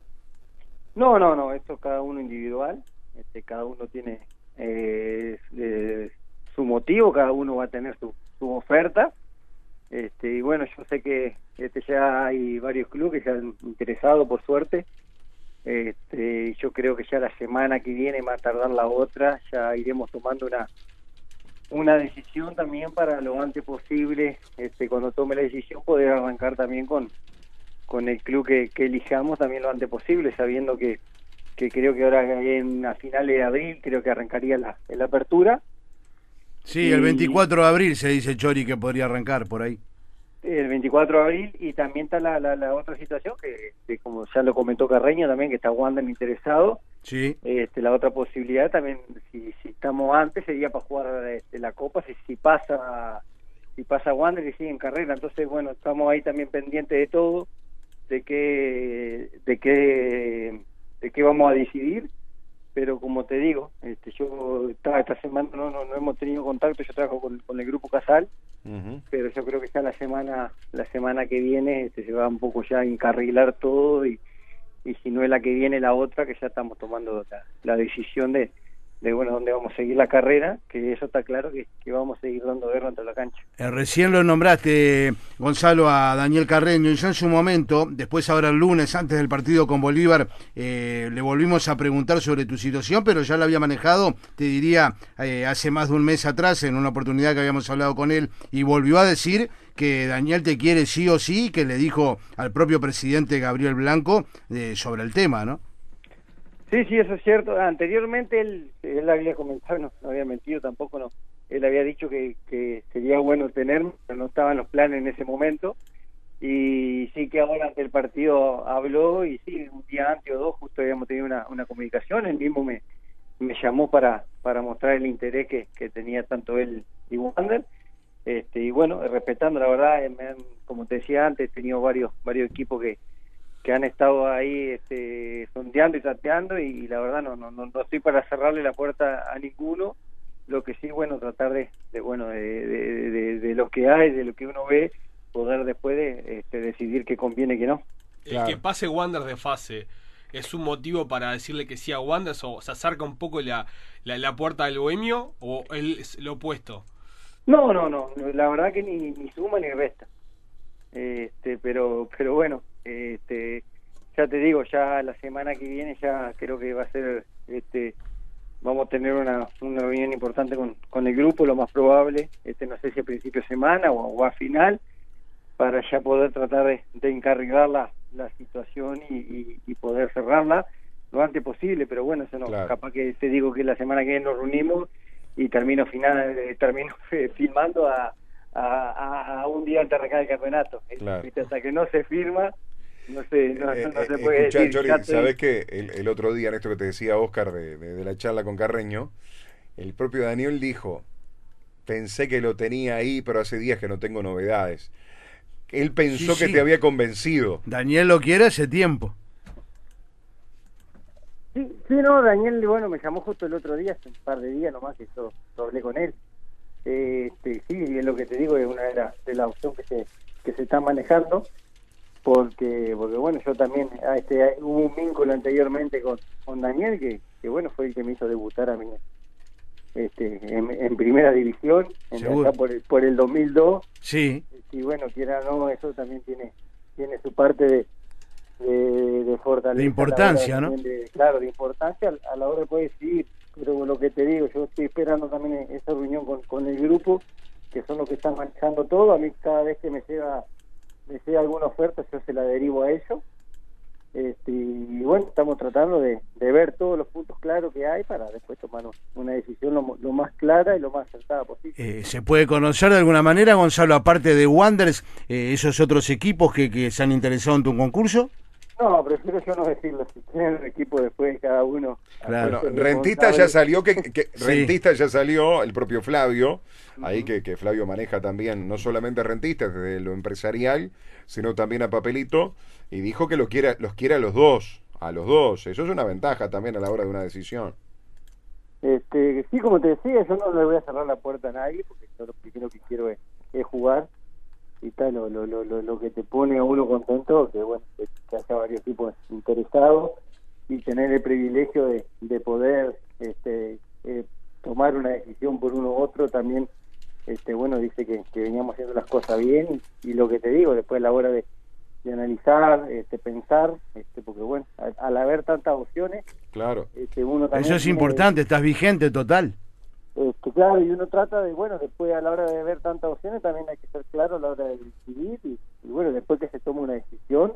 No, 0.95 1.19
no, 1.19 1.35
no, 1.35 1.53
esto 1.53 1.77
cada 1.77 2.01
uno 2.01 2.21
individual, 2.21 2.83
este, 3.17 3.43
cada 3.43 3.65
uno 3.65 3.87
tiene 3.87 4.19
eh, 4.57 5.39
eh, 5.57 6.11
su 6.55 6.63
motivo, 6.63 7.11
cada 7.11 7.31
uno 7.31 7.55
va 7.57 7.65
a 7.65 7.69
tener 7.69 7.97
su, 7.99 8.13
su 8.39 8.51
oferta, 8.51 9.13
este, 9.93 10.27
y 10.27 10.41
bueno, 10.41 10.65
yo 10.75 10.83
sé 10.85 11.03
que 11.03 11.35
este, 11.59 11.81
ya 11.87 12.25
hay 12.25 12.57
varios 12.57 12.87
clubes 12.87 13.21
que 13.21 13.29
se 13.29 13.37
han 13.37 13.53
interesado, 13.61 14.27
por 14.27 14.41
suerte, 14.41 14.87
este, 15.63 16.55
yo 16.55 16.71
creo 16.71 16.95
que 16.95 17.03
ya 17.03 17.19
la 17.19 17.29
semana 17.37 17.79
que 17.79 17.93
viene, 17.93 18.23
más 18.23 18.41
tardar 18.41 18.71
la 18.71 18.87
otra, 18.87 19.39
ya 19.51 19.77
iremos 19.77 20.09
tomando 20.09 20.47
una 20.47 20.67
una 21.69 21.95
decisión 21.97 22.55
también 22.55 22.91
para 22.91 23.21
lo 23.21 23.39
antes 23.39 23.63
posible, 23.63 24.39
este, 24.57 24.89
cuando 24.89 25.11
tome 25.11 25.35
la 25.35 25.43
decisión 25.43 25.83
poder 25.83 26.09
arrancar 26.09 26.55
también 26.55 26.87
con 26.87 27.09
con 27.85 28.09
el 28.09 28.19
club 28.23 28.47
que, 28.47 28.69
que 28.69 28.87
elijamos 28.87 29.37
también 29.37 29.61
lo 29.61 29.69
antes 29.69 29.87
posible, 29.89 30.35
sabiendo 30.35 30.75
que, 30.75 30.99
que 31.55 31.69
creo 31.69 31.93
que 31.93 32.03
ahora 32.03 32.23
en 32.41 32.83
a 32.87 32.95
finales 32.95 33.35
de 33.35 33.43
abril 33.43 33.79
creo 33.83 34.01
que 34.01 34.09
arrancaría 34.09 34.57
la, 34.57 34.75
la 34.89 35.05
apertura. 35.05 35.61
Sí, 36.63 36.91
el 36.91 37.01
24 37.01 37.61
de 37.63 37.67
abril 37.67 37.95
se 37.95 38.09
dice 38.09 38.35
Chori 38.37 38.65
que 38.65 38.77
podría 38.77 39.05
arrancar 39.05 39.47
por 39.47 39.61
ahí. 39.61 39.79
el 40.43 40.67
24 40.67 41.17
de 41.17 41.23
abril 41.23 41.55
y 41.59 41.73
también 41.73 42.05
está 42.05 42.19
la, 42.19 42.39
la, 42.39 42.55
la 42.55 42.73
otra 42.73 42.97
situación 42.97 43.35
que, 43.41 43.71
que 43.87 43.97
como 43.97 44.25
ya 44.33 44.43
lo 44.43 44.53
comentó 44.53 44.87
Carreño 44.87 45.27
también 45.27 45.49
que 45.49 45.55
está 45.57 45.71
Wander 45.71 46.03
interesado 46.03 46.79
Sí. 47.01 47.35
este 47.43 47.81
la 47.81 47.91
otra 47.91 48.11
posibilidad 48.11 48.71
también 48.71 48.97
si, 49.31 49.51
si 49.61 49.69
estamos 49.69 50.15
antes 50.15 50.45
sería 50.45 50.69
para 50.69 50.85
jugar 50.85 51.27
este, 51.27 51.59
la 51.59 51.73
copa 51.73 52.01
si, 52.03 52.13
si 52.27 52.37
pasa 52.37 53.21
si 53.75 53.83
pasa 53.83 54.13
Wander 54.13 54.45
y 54.47 54.53
sigue 54.53 54.69
en 54.69 54.77
carrera 54.77 55.13
entonces 55.13 55.47
bueno 55.47 55.71
estamos 55.71 56.09
ahí 56.09 56.21
también 56.21 56.47
pendientes 56.47 56.97
de 56.97 57.07
todo 57.07 57.47
de 58.09 58.21
qué 58.21 59.29
de 59.45 59.57
qué 59.59 60.61
de 61.01 61.11
qué 61.11 61.23
vamos 61.23 61.51
a 61.51 61.55
decidir 61.55 62.09
pero 62.73 62.99
como 62.99 63.25
te 63.25 63.37
digo 63.37 63.71
este 63.81 64.11
yo 64.11 64.69
esta, 64.69 64.99
esta 64.99 65.15
semana 65.21 65.49
no, 65.53 65.69
no 65.69 65.85
no 65.85 65.95
hemos 65.95 66.17
tenido 66.17 66.43
contacto 66.43 66.83
yo 66.83 66.93
trabajo 66.93 67.21
con, 67.21 67.39
con 67.39 67.59
el 67.59 67.65
grupo 67.65 67.89
Casal 67.89 68.27
pero 69.09 69.29
yo 69.29 69.43
creo 69.43 69.59
que 69.59 69.69
ya 69.73 69.81
la 69.81 69.91
semana 69.93 70.53
la 70.71 70.85
semana 70.85 71.25
que 71.25 71.39
viene 71.39 71.85
este, 71.85 72.05
se 72.05 72.13
va 72.13 72.27
un 72.27 72.39
poco 72.39 72.63
ya 72.63 72.79
a 72.79 72.85
encarrilar 72.85 73.53
todo 73.53 74.05
y, 74.05 74.19
y 74.85 74.95
si 74.95 75.11
no 75.11 75.21
es 75.21 75.29
la 75.29 75.41
que 75.41 75.53
viene 75.53 75.79
la 75.81 75.93
otra 75.93 76.25
que 76.25 76.37
ya 76.39 76.47
estamos 76.47 76.77
tomando 76.77 77.25
la, 77.29 77.43
la 77.63 77.75
decisión 77.75 78.31
de, 78.31 78.51
de 79.03 79.11
bueno 79.11 79.33
dónde 79.33 79.51
vamos 79.51 79.73
a 79.73 79.75
seguir 79.75 79.97
la 79.97 80.07
carrera 80.07 80.59
que 80.69 80.93
eso 80.93 81.05
está 81.05 81.23
claro 81.23 81.51
que, 81.51 81.91
vamos 81.91 82.17
a 82.17 82.21
seguir 82.21 82.41
dando 82.43 82.69
guerra 82.69 82.87
entre 82.87 83.03
la 83.03 83.13
cancha 83.13 83.37
Eh, 83.57 83.69
recién 83.69 84.11
lo 84.11 84.23
nombraste, 84.23 85.13
Gonzalo, 85.37 85.89
a 85.89 86.15
Daniel 86.15 86.47
Carreño. 86.47 86.89
Y 86.89 86.95
yo 86.95 87.07
en 87.07 87.13
su 87.13 87.27
momento, 87.27 87.85
después 87.91 88.29
ahora 88.29 88.49
el 88.49 88.55
lunes, 88.55 88.95
antes 88.95 89.17
del 89.17 89.29
partido 89.29 89.67
con 89.67 89.81
Bolívar, 89.81 90.27
eh, 90.55 91.09
le 91.11 91.21
volvimos 91.21 91.67
a 91.67 91.75
preguntar 91.75 92.21
sobre 92.21 92.45
tu 92.45 92.57
situación, 92.57 93.03
pero 93.03 93.21
ya 93.21 93.37
la 93.37 93.45
había 93.45 93.59
manejado, 93.59 94.15
te 94.35 94.45
diría, 94.45 94.95
eh, 95.19 95.45
hace 95.45 95.69
más 95.69 95.89
de 95.89 95.95
un 95.95 96.05
mes 96.05 96.25
atrás, 96.25 96.63
en 96.63 96.75
una 96.75 96.89
oportunidad 96.89 97.33
que 97.33 97.41
habíamos 97.41 97.69
hablado 97.69 97.95
con 97.95 98.11
él, 98.11 98.29
y 98.51 98.63
volvió 98.63 98.97
a 98.97 99.05
decir 99.05 99.49
que 99.75 100.07
Daniel 100.07 100.43
te 100.43 100.57
quiere 100.57 100.85
sí 100.85 101.09
o 101.09 101.19
sí, 101.19 101.51
que 101.51 101.65
le 101.65 101.75
dijo 101.75 102.19
al 102.37 102.51
propio 102.51 102.79
presidente 102.79 103.39
Gabriel 103.39 103.75
Blanco 103.75 104.25
eh, 104.49 104.73
sobre 104.75 105.03
el 105.03 105.13
tema, 105.13 105.45
¿no? 105.45 105.59
Sí, 106.73 106.85
sí, 106.85 106.97
eso 106.97 107.13
es 107.13 107.21
cierto. 107.21 107.55
Anteriormente 107.55 108.41
él, 108.41 108.71
él 108.81 109.07
había 109.07 109.35
comentado, 109.35 109.77
no, 109.77 109.91
había 110.09 110.25
mentido 110.25 110.59
tampoco, 110.59 110.97
no. 110.97 111.11
Él 111.47 111.63
había 111.65 111.83
dicho 111.83 112.09
que, 112.09 112.35
que 112.47 112.83
sería 112.91 113.19
bueno 113.19 113.49
tenerme, 113.49 113.91
pero 114.07 114.17
no 114.17 114.25
estaban 114.25 114.57
los 114.57 114.67
planes 114.69 114.97
en 114.97 115.07
ese 115.07 115.23
momento. 115.23 115.75
Y 116.41 117.11
sí 117.13 117.29
que 117.29 117.41
ahora 117.41 117.67
ante 117.67 117.81
el 117.81 117.91
partido 117.91 118.67
habló 118.67 119.23
y 119.23 119.37
sí, 119.45 119.67
un 119.71 119.85
día 119.85 120.13
antes 120.13 120.33
o 120.33 120.39
dos 120.39 120.55
justo 120.55 120.81
habíamos 120.81 121.07
tenido 121.07 121.27
una, 121.27 121.45
una 121.47 121.65
comunicación. 121.67 122.25
Él 122.25 122.39
mismo 122.39 122.63
me, 122.63 122.81
me 123.37 123.53
llamó 123.61 123.91
para, 123.91 124.25
para 124.41 124.63
mostrar 124.63 124.95
el 124.95 125.05
interés 125.05 125.45
que, 125.47 125.67
que 125.75 125.91
tenía 125.91 126.23
tanto 126.23 126.57
él 126.57 126.83
y 127.11 127.17
Wander. 127.17 127.65
Este, 128.25 128.61
y 128.61 128.71
bueno, 128.71 129.07
respetando 129.07 129.59
la 129.59 129.67
verdad, 129.67 129.99
como 130.65 130.87
te 130.87 130.95
decía 130.95 131.27
antes, 131.27 131.51
he 131.51 131.53
tenido 131.53 131.81
varios, 131.81 132.11
varios 132.23 132.49
equipos 132.49 132.81
que, 132.81 132.97
que 133.63 133.71
han 133.73 133.83
estado 133.85 134.27
ahí 134.27 134.71
este, 134.71 135.47
sondeando 135.53 135.97
y 135.97 136.01
tanteando 136.01 136.59
y, 136.59 136.87
la 136.87 136.99
verdad 136.99 137.21
no, 137.21 137.35
no, 137.35 137.49
no, 137.51 137.65
no 137.73 137.81
estoy 137.81 137.99
para 137.99 138.27
cerrarle 138.27 138.61
la 138.61 138.73
puerta 138.73 139.31
a 139.33 139.39
ninguno. 139.39 139.95
Lo 140.47 140.61
que 140.63 140.73
sí, 140.75 140.91
bueno, 140.91 141.19
tratar 141.19 141.53
de, 141.53 141.69
de 141.93 142.01
bueno, 142.01 142.27
de, 142.27 142.41
de, 142.67 143.11
de- 143.11 143.39
de 143.39 143.55
lo 143.55 143.69
que 143.69 143.89
hay, 143.89 144.11
de 144.11 144.25
lo 144.25 144.33
que 144.33 144.45
uno 144.45 144.65
ve, 144.65 144.91
poder 145.31 145.63
después 145.63 145.95
de, 145.95 146.39
este, 146.39 146.59
decidir 146.59 147.05
qué 147.05 147.15
conviene 147.15 147.57
qué 147.57 147.65
no. 147.65 147.81
Claro. 148.25 148.47
El 148.47 148.53
que 148.55 148.61
pase 148.61 148.87
Wander 148.89 149.23
de 149.23 149.37
fase 149.37 149.87
es 150.33 150.53
un 150.53 150.63
motivo 150.63 151.07
para 151.07 151.31
decirle 151.31 151.65
que 151.65 151.77
sí 151.77 151.93
a 151.93 151.99
Wander 152.01 152.35
o 152.43 152.61
se 152.61 152.71
acerca 152.71 153.05
un 153.05 153.17
poco 153.17 153.39
la, 153.41 153.67
la, 154.03 154.17
la 154.17 154.35
puerta 154.35 154.65
del 154.65 154.79
bohemio 154.79 155.33
o 155.39 155.63
es 155.73 156.19
lo 156.19 156.33
opuesto. 156.33 156.83
No, 157.45 157.73
no, 157.73 157.89
no, 157.89 158.11
la 158.33 158.49
verdad 158.49 158.73
que 158.73 158.83
ni, 158.83 159.11
ni 159.11 159.29
suma 159.31 159.59
ni 159.59 159.69
resta. 159.69 160.07
Este, 160.91 161.57
pero, 161.57 162.09
pero 162.17 162.33
bueno, 162.35 162.61
este, 162.83 163.63
ya 164.17 164.27
te 164.27 164.37
digo, 164.37 164.63
ya 164.63 165.01
la 165.03 165.13
semana 165.15 165.55
que 165.55 165.65
viene 165.65 165.97
ya 166.01 166.33
creo 166.37 166.57
que 166.59 166.73
va 166.73 166.83
a 166.83 166.91
ser, 166.91 167.25
este, 167.47 167.95
vamos 168.61 168.85
a 168.87 168.89
tener 168.89 169.13
una, 169.13 169.49
una 169.61 169.81
reunión 169.81 170.13
importante 170.13 170.55
con, 170.55 170.75
con 170.89 171.07
el 171.07 171.15
grupo, 171.15 171.45
lo 171.45 171.55
más 171.55 171.71
probable, 171.71 172.29
este, 172.43 172.67
no 172.67 172.77
sé 172.77 172.91
si 172.91 172.99
a 172.99 173.03
principio 173.03 173.41
de 173.41 173.47
semana 173.47 173.91
o, 173.91 174.07
o 174.07 174.23
a 174.25 174.31
final, 174.31 174.79
para 175.57 175.81
ya 175.91 176.01
poder 176.01 176.31
tratar 176.31 176.65
de, 176.65 176.83
de 176.93 177.09
encarrilar 177.09 177.69
la, 177.69 177.93
la 178.11 178.29
situación 178.31 179.01
y, 179.09 179.15
y- 179.17 179.57
y 179.67 179.75
poder 179.75 180.11
cerrarla 180.13 180.65
lo 181.11 181.21
antes 181.21 181.43
posible, 181.43 181.85
pero 181.85 182.03
bueno, 182.03 182.23
eso 182.23 182.39
no, 182.39 182.47
Claro. 182.47 182.67
capaz 182.67 182.91
que 182.91 183.13
te 183.13 183.29
digo 183.29 183.53
que 183.53 183.63
la 183.63 183.75
semana 183.75 184.01
que 184.01 184.07
viene 184.09 184.25
nos 184.25 184.35
reunimos 184.37 184.89
y 185.35 185.47
termino 185.49 185.85
final 185.85 186.37
eh, 186.37 186.55
termino 186.59 186.95
eh, 187.11 187.29
filmando 187.35 187.87
a, 187.87 188.13
a, 188.53 189.47
un 189.47 189.63
día 189.65 189.81
antes 189.81 189.91
de 189.91 189.95
arrancar 189.97 190.21
el 190.21 190.27
campeonato 190.27 190.83
Claro. 190.97 191.27
hasta 191.35 191.61
que 191.61 191.71
no 191.71 191.85
se 191.87 192.03
firma 192.05 192.51
no 193.07 193.23
se 193.29 193.49
no, 193.55 193.73
Eh, 193.73 193.87
no 193.93 194.05
eh, 194.05 194.07
se 194.07 194.17
puede 194.19 194.41
escuchá, 194.41 194.59
decir 194.59 194.69
Chori, 194.69 195.03
¿sabés 195.03 195.35
qué? 195.35 195.65
El, 195.69 195.89
el 195.91 196.07
otro 196.07 196.33
día, 196.33 196.49
en 196.49 196.55
esto 196.55 196.69
que 196.69 196.75
te 196.75 196.85
decía 196.85 197.17
Oscar 197.17 197.51
de, 197.51 197.77
de- 197.77 197.93
de 197.95 198.05
la 198.05 198.17
charla 198.17 198.43
con 198.43 198.55
Carreño, 198.57 199.11
el 199.77 199.93
propio 199.93 200.23
Daniel 200.23 200.59
dijo, 200.59 201.03
pensé 201.85 202.27
que 202.29 202.41
lo 202.41 202.55
tenía 202.57 202.95
ahí, 202.97 203.21
pero 203.21 203.41
hace 203.41 203.57
días 203.59 203.79
que 203.79 203.87
no 203.89 203.99
tengo 203.99 204.23
novedades. 204.23 204.91
Él 205.71 205.91
pensó 205.93 206.33
Sí, 206.33 206.37
que 206.37 206.49
sí. 206.49 206.53
te 206.53 206.61
había 206.61 206.79
convencido. 206.79 207.61
Daniel 207.65 208.07
lo 208.07 208.21
quiere 208.21 208.45
hace 208.45 208.67
tiempo. 208.67 209.15
Sí, 211.53 211.83
sí, 211.87 211.93
no, 211.95 212.21
Daniel, 212.23 212.65
bueno, 212.67 212.89
me 212.89 212.97
llamó 212.99 213.21
justo 213.21 213.45
el 213.45 213.53
otro 213.53 213.75
día, 213.75 213.91
hace 213.93 214.09
un 214.09 214.15
par 214.23 214.39
de 214.39 214.49
días 214.49 214.73
nomás 214.73 214.95
que 214.97 215.07
yo, 215.15 215.33
yo 215.55 215.63
hablé 215.65 215.81
con 215.81 215.97
él. 215.97 216.15
Eh, 216.85 217.29
Este, 217.33 217.63
sí, 217.67 217.97
es 217.99 218.05
lo 218.05 218.15
que 218.15 218.25
te 218.27 218.37
digo, 218.37 218.57
es 218.57 218.67
una 218.67 218.83
de 218.83 218.95
las 218.95 219.15
de 219.25 219.35
la 219.35 219.47
opción 219.47 219.75
que 219.75 219.83
se, 219.85 220.09
que 220.43 220.53
se 220.53 220.63
está 220.63 220.81
manejando, 220.81 221.51
porque, 222.23 222.93
porque 222.97 223.17
bueno, 223.17 223.39
yo 223.45 223.53
también, 223.53 223.89
ah, 224.07 224.15
este, 224.17 224.55
hubo 224.61 224.79
un 224.79 224.95
vínculo 224.95 225.33
anteriormente 225.33 226.01
con, 226.01 226.17
con 226.45 226.61
Daniel, 226.61 226.99
que, 226.99 227.19
que 227.41 227.49
bueno, 227.49 227.69
fue 227.69 227.87
el 227.87 227.93
que 227.93 228.03
me 228.03 228.13
hizo 228.13 228.27
debutar 228.27 228.69
a 228.69 228.77
mí 228.77 228.87
este, 229.95 230.39
en, 230.55 230.71
en 230.71 230.95
primera 230.95 231.31
división, 231.31 231.87
en, 232.11 232.53
por, 232.53 232.71
el, 232.71 232.81
por 232.81 233.03
el 233.05 233.15
2002, 233.15 233.83
Sí, 233.99 234.43
y 234.71 234.81
bueno, 234.81 235.05
quiera 235.13 235.41
no, 235.41 235.69
eso 235.69 235.93
también 235.93 236.21
tiene 236.21 236.51
tiene 236.95 237.17
su 237.19 237.31
parte 237.33 237.65
de, 237.65 237.85
de, 238.59 239.23
de 239.23 239.37
fortaleza. 239.39 239.79
De 239.79 239.85
importancia, 239.85 240.61
¿no? 240.61 240.71
de- 240.71 241.09
claro, 241.11 241.39
de 241.39 241.47
importancia 241.47 242.13
a 242.31 242.35
la 242.35 242.47
hora 242.47 242.61
de 242.61 242.65
poder 242.67 242.91
decidir. 242.91 243.25
Pero 243.55 243.85
lo 243.85 243.97
que 243.99 244.09
te 244.11 244.25
digo, 244.25 244.47
yo 244.47 244.63
estoy 244.65 244.85
esperando 244.85 245.27
también 245.27 245.67
esa 245.71 245.91
reunión 245.91 246.25
con, 246.25 246.41
con 246.43 246.67
el 246.67 246.77
grupo, 246.79 247.21
que 247.71 247.81
son 247.83 247.97
los 247.99 248.07
que 248.07 248.15
están 248.15 248.35
manejando 248.35 248.85
todo. 248.85 249.11
A 249.13 249.17
mí 249.17 249.31
cada 249.41 249.63
vez 249.63 249.77
que 249.79 249.89
me 249.91 250.03
llega, 250.07 250.43
me 251.07 251.19
llega 251.25 251.39
alguna 251.39 251.65
oferta, 251.65 252.03
yo 252.11 252.19
se 252.25 252.33
la 252.33 252.43
derivo 252.43 252.83
a 252.83 252.91
ellos. 252.91 253.21
Este, 254.13 254.51
y 254.51 255.01
bueno, 255.01 255.25
estamos 255.27 255.57
tratando 255.57 255.99
de, 255.99 256.19
de 256.35 256.51
ver 256.51 256.73
todos 256.73 256.99
los 256.99 257.07
puntos 257.07 257.39
claros 257.39 257.73
que 257.73 257.87
hay 257.87 258.03
para 258.03 258.29
después 258.29 258.59
tomar 258.59 258.83
una 259.15 259.31
decisión 259.31 259.73
lo, 259.73 260.11
más 260.11 260.31
clara 260.33 260.77
y 260.77 260.79
lo 260.79 260.91
más 260.91 261.07
acertada 261.07 261.43
posible. 261.45 261.73
Eh, 261.77 262.03
¿Se 262.03 262.21
puede 262.21 262.45
conocer 262.45 262.91
de 262.91 262.99
alguna 262.99 263.23
manera, 263.23 263.55
Gonzalo, 263.55 263.95
aparte 263.95 264.35
de 264.35 264.45
Wanderers, 264.45 265.03
eh, 265.27 265.53
esos 265.53 265.79
otros 265.79 266.11
equipos 266.11 266.53
que, 266.53 266.69
que 266.69 266.91
se 266.91 267.01
han 267.01 267.11
interesado 267.11 267.57
en 267.57 267.63
tu 267.63 267.75
concurso? 267.75 268.29
No, 268.79 269.03
prefiero 269.03 269.39
yo 269.45 269.53
no 269.55 269.63
decirlo. 269.65 270.05
Si 270.13 270.19
tienen 270.21 270.57
el 270.57 270.65
equipo 270.65 270.99
después 271.01 271.39
cada 271.39 271.63
uno. 271.63 271.99
Claro. 272.25 272.59
Bueno, 272.61 272.81
Rentista 272.83 273.31
ya 273.31 273.47
salió, 273.47 273.83
que, 273.83 273.95
que- 273.95 274.29
Rentista 274.45 274.93
ya 274.93 275.07
salió, 275.09 275.63
el 275.63 275.73
propio 275.73 276.01
Flavio, 276.01 276.61
ahí 277.01 277.23
que, 277.23 277.43
que 277.43 277.55
Flavio 277.55 277.85
maneja 277.85 278.19
también, 278.19 278.67
no 278.67 278.77
solamente 278.77 279.23
Rentista, 279.23 279.67
desde 279.69 279.99
lo 279.99 280.11
empresarial, 280.13 280.91
sino 281.25 281.55
también 281.55 281.81
a 281.83 281.89
Papelito, 281.89 282.55
y 282.89 283.01
dijo 283.01 283.27
que 283.27 283.37
lo 283.37 283.47
quiera, 283.47 283.75
los 283.79 283.93
quiere 283.93 284.15
a 284.15 284.19
los 284.19 284.33
dos, 284.33 284.81
a 284.99 285.11
los 285.11 285.27
dos. 285.27 285.67
Eso 285.67 285.83
es 285.83 285.89
una 285.89 286.03
ventaja 286.03 286.49
también 286.49 286.75
a 286.75 286.79
la 286.79 286.89
hora 286.91 287.03
de 287.03 287.09
una 287.09 287.21
decisión. 287.23 287.75
Este, 288.81 289.45
sí, 289.49 289.59
como 289.59 289.79
te 289.79 289.89
decía, 289.89 290.25
yo 290.27 290.35
no 290.35 290.53
le 290.53 290.65
voy 290.65 290.75
a 290.75 290.81
cerrar 290.81 291.05
la 291.05 291.15
puerta 291.15 291.49
a 291.49 291.53
nadie, 291.53 291.83
porque 291.87 292.05
yo 292.19 292.25
lo 292.25 292.33
primero 292.33 292.69
que 292.69 292.79
quiero 292.87 293.09
es, 293.09 293.17
es 293.53 293.65
jugar. 293.65 294.07
Y 294.83 294.91
tal, 294.91 295.13
lo, 295.13 295.29
lo, 295.29 295.45
lo, 295.45 295.63
lo, 295.63 295.81
lo 295.81 295.99
que 295.99 296.09
te 296.09 296.23
pone 296.23 296.57
a 296.57 296.63
uno 296.63 296.85
contento, 296.85 297.49
que 297.51 297.63
bueno, 297.63 297.83
que, 297.97 298.03
que 298.29 298.35
haya 298.35 298.55
varios 298.55 298.81
tipos 298.83 299.13
interesados 299.29 300.11
y 300.67 300.79
tener 300.79 301.11
el 301.11 301.21
privilegio 301.21 301.85
de, 301.87 302.05
de 302.21 302.39
poder 302.41 302.97
este, 303.19 303.77
eh, 304.03 304.25
tomar 304.61 304.95
una 304.95 305.09
decisión 305.09 305.59
por 305.59 305.73
uno 305.73 305.91
u 305.91 305.95
otro 305.95 306.27
también, 306.27 306.67
este, 307.27 307.53
bueno, 307.53 307.77
dice 307.79 308.05
que, 308.05 308.23
que 308.33 308.41
veníamos 308.41 308.73
haciendo 308.73 308.93
las 308.93 309.05
cosas 309.05 309.39
bien 309.39 309.81
y, 310.03 310.09
y 310.09 310.13
lo 310.15 310.27
que 310.27 310.39
te 310.39 310.49
digo, 310.49 310.75
después 310.75 310.99
a 310.99 311.03
la 311.03 311.11
hora 311.13 311.29
de, 311.31 311.45
de 312.03 312.11
analizar, 312.13 312.91
este, 312.91 313.17
pensar, 313.17 313.73
este, 313.95 314.21
porque 314.21 314.41
bueno, 314.41 314.65
al, 314.77 314.93
al 314.99 315.15
haber 315.15 315.43
tantas 315.43 315.75
opciones, 315.75 316.25
Claro. 316.51 316.87
este, 316.95 317.23
uno 317.23 317.47
también 317.47 317.65
Eso 317.65 317.75
es 317.77 317.83
tiene- 317.83 317.97
importante, 317.97 318.41
estás 318.41 318.61
vigente 318.61 319.09
total. 319.11 319.53
Este, 320.15 320.51
claro, 320.51 320.79
y 320.81 320.89
uno 320.91 321.07
trata 321.07 321.41
de, 321.41 321.53
bueno, 321.53 321.77
después 321.79 322.13
a 322.13 322.21
la 322.21 322.31
hora 322.31 322.45
de 322.49 322.63
ver 322.63 322.79
tantas 322.79 323.11
opciones 323.11 323.41
también 323.41 323.65
hay 323.69 323.77
que 323.77 323.87
ser 323.87 324.03
claro 324.11 324.35
a 324.35 324.39
la 324.39 324.47
hora 324.49 324.65
de 324.65 324.77
decidir 324.77 325.39
y, 325.43 325.59
y 325.83 325.87
bueno, 325.91 326.11
después 326.11 326.39
que 326.39 326.47
se 326.49 326.59
tome 326.59 326.81
una 326.81 326.93
decisión, 326.93 327.53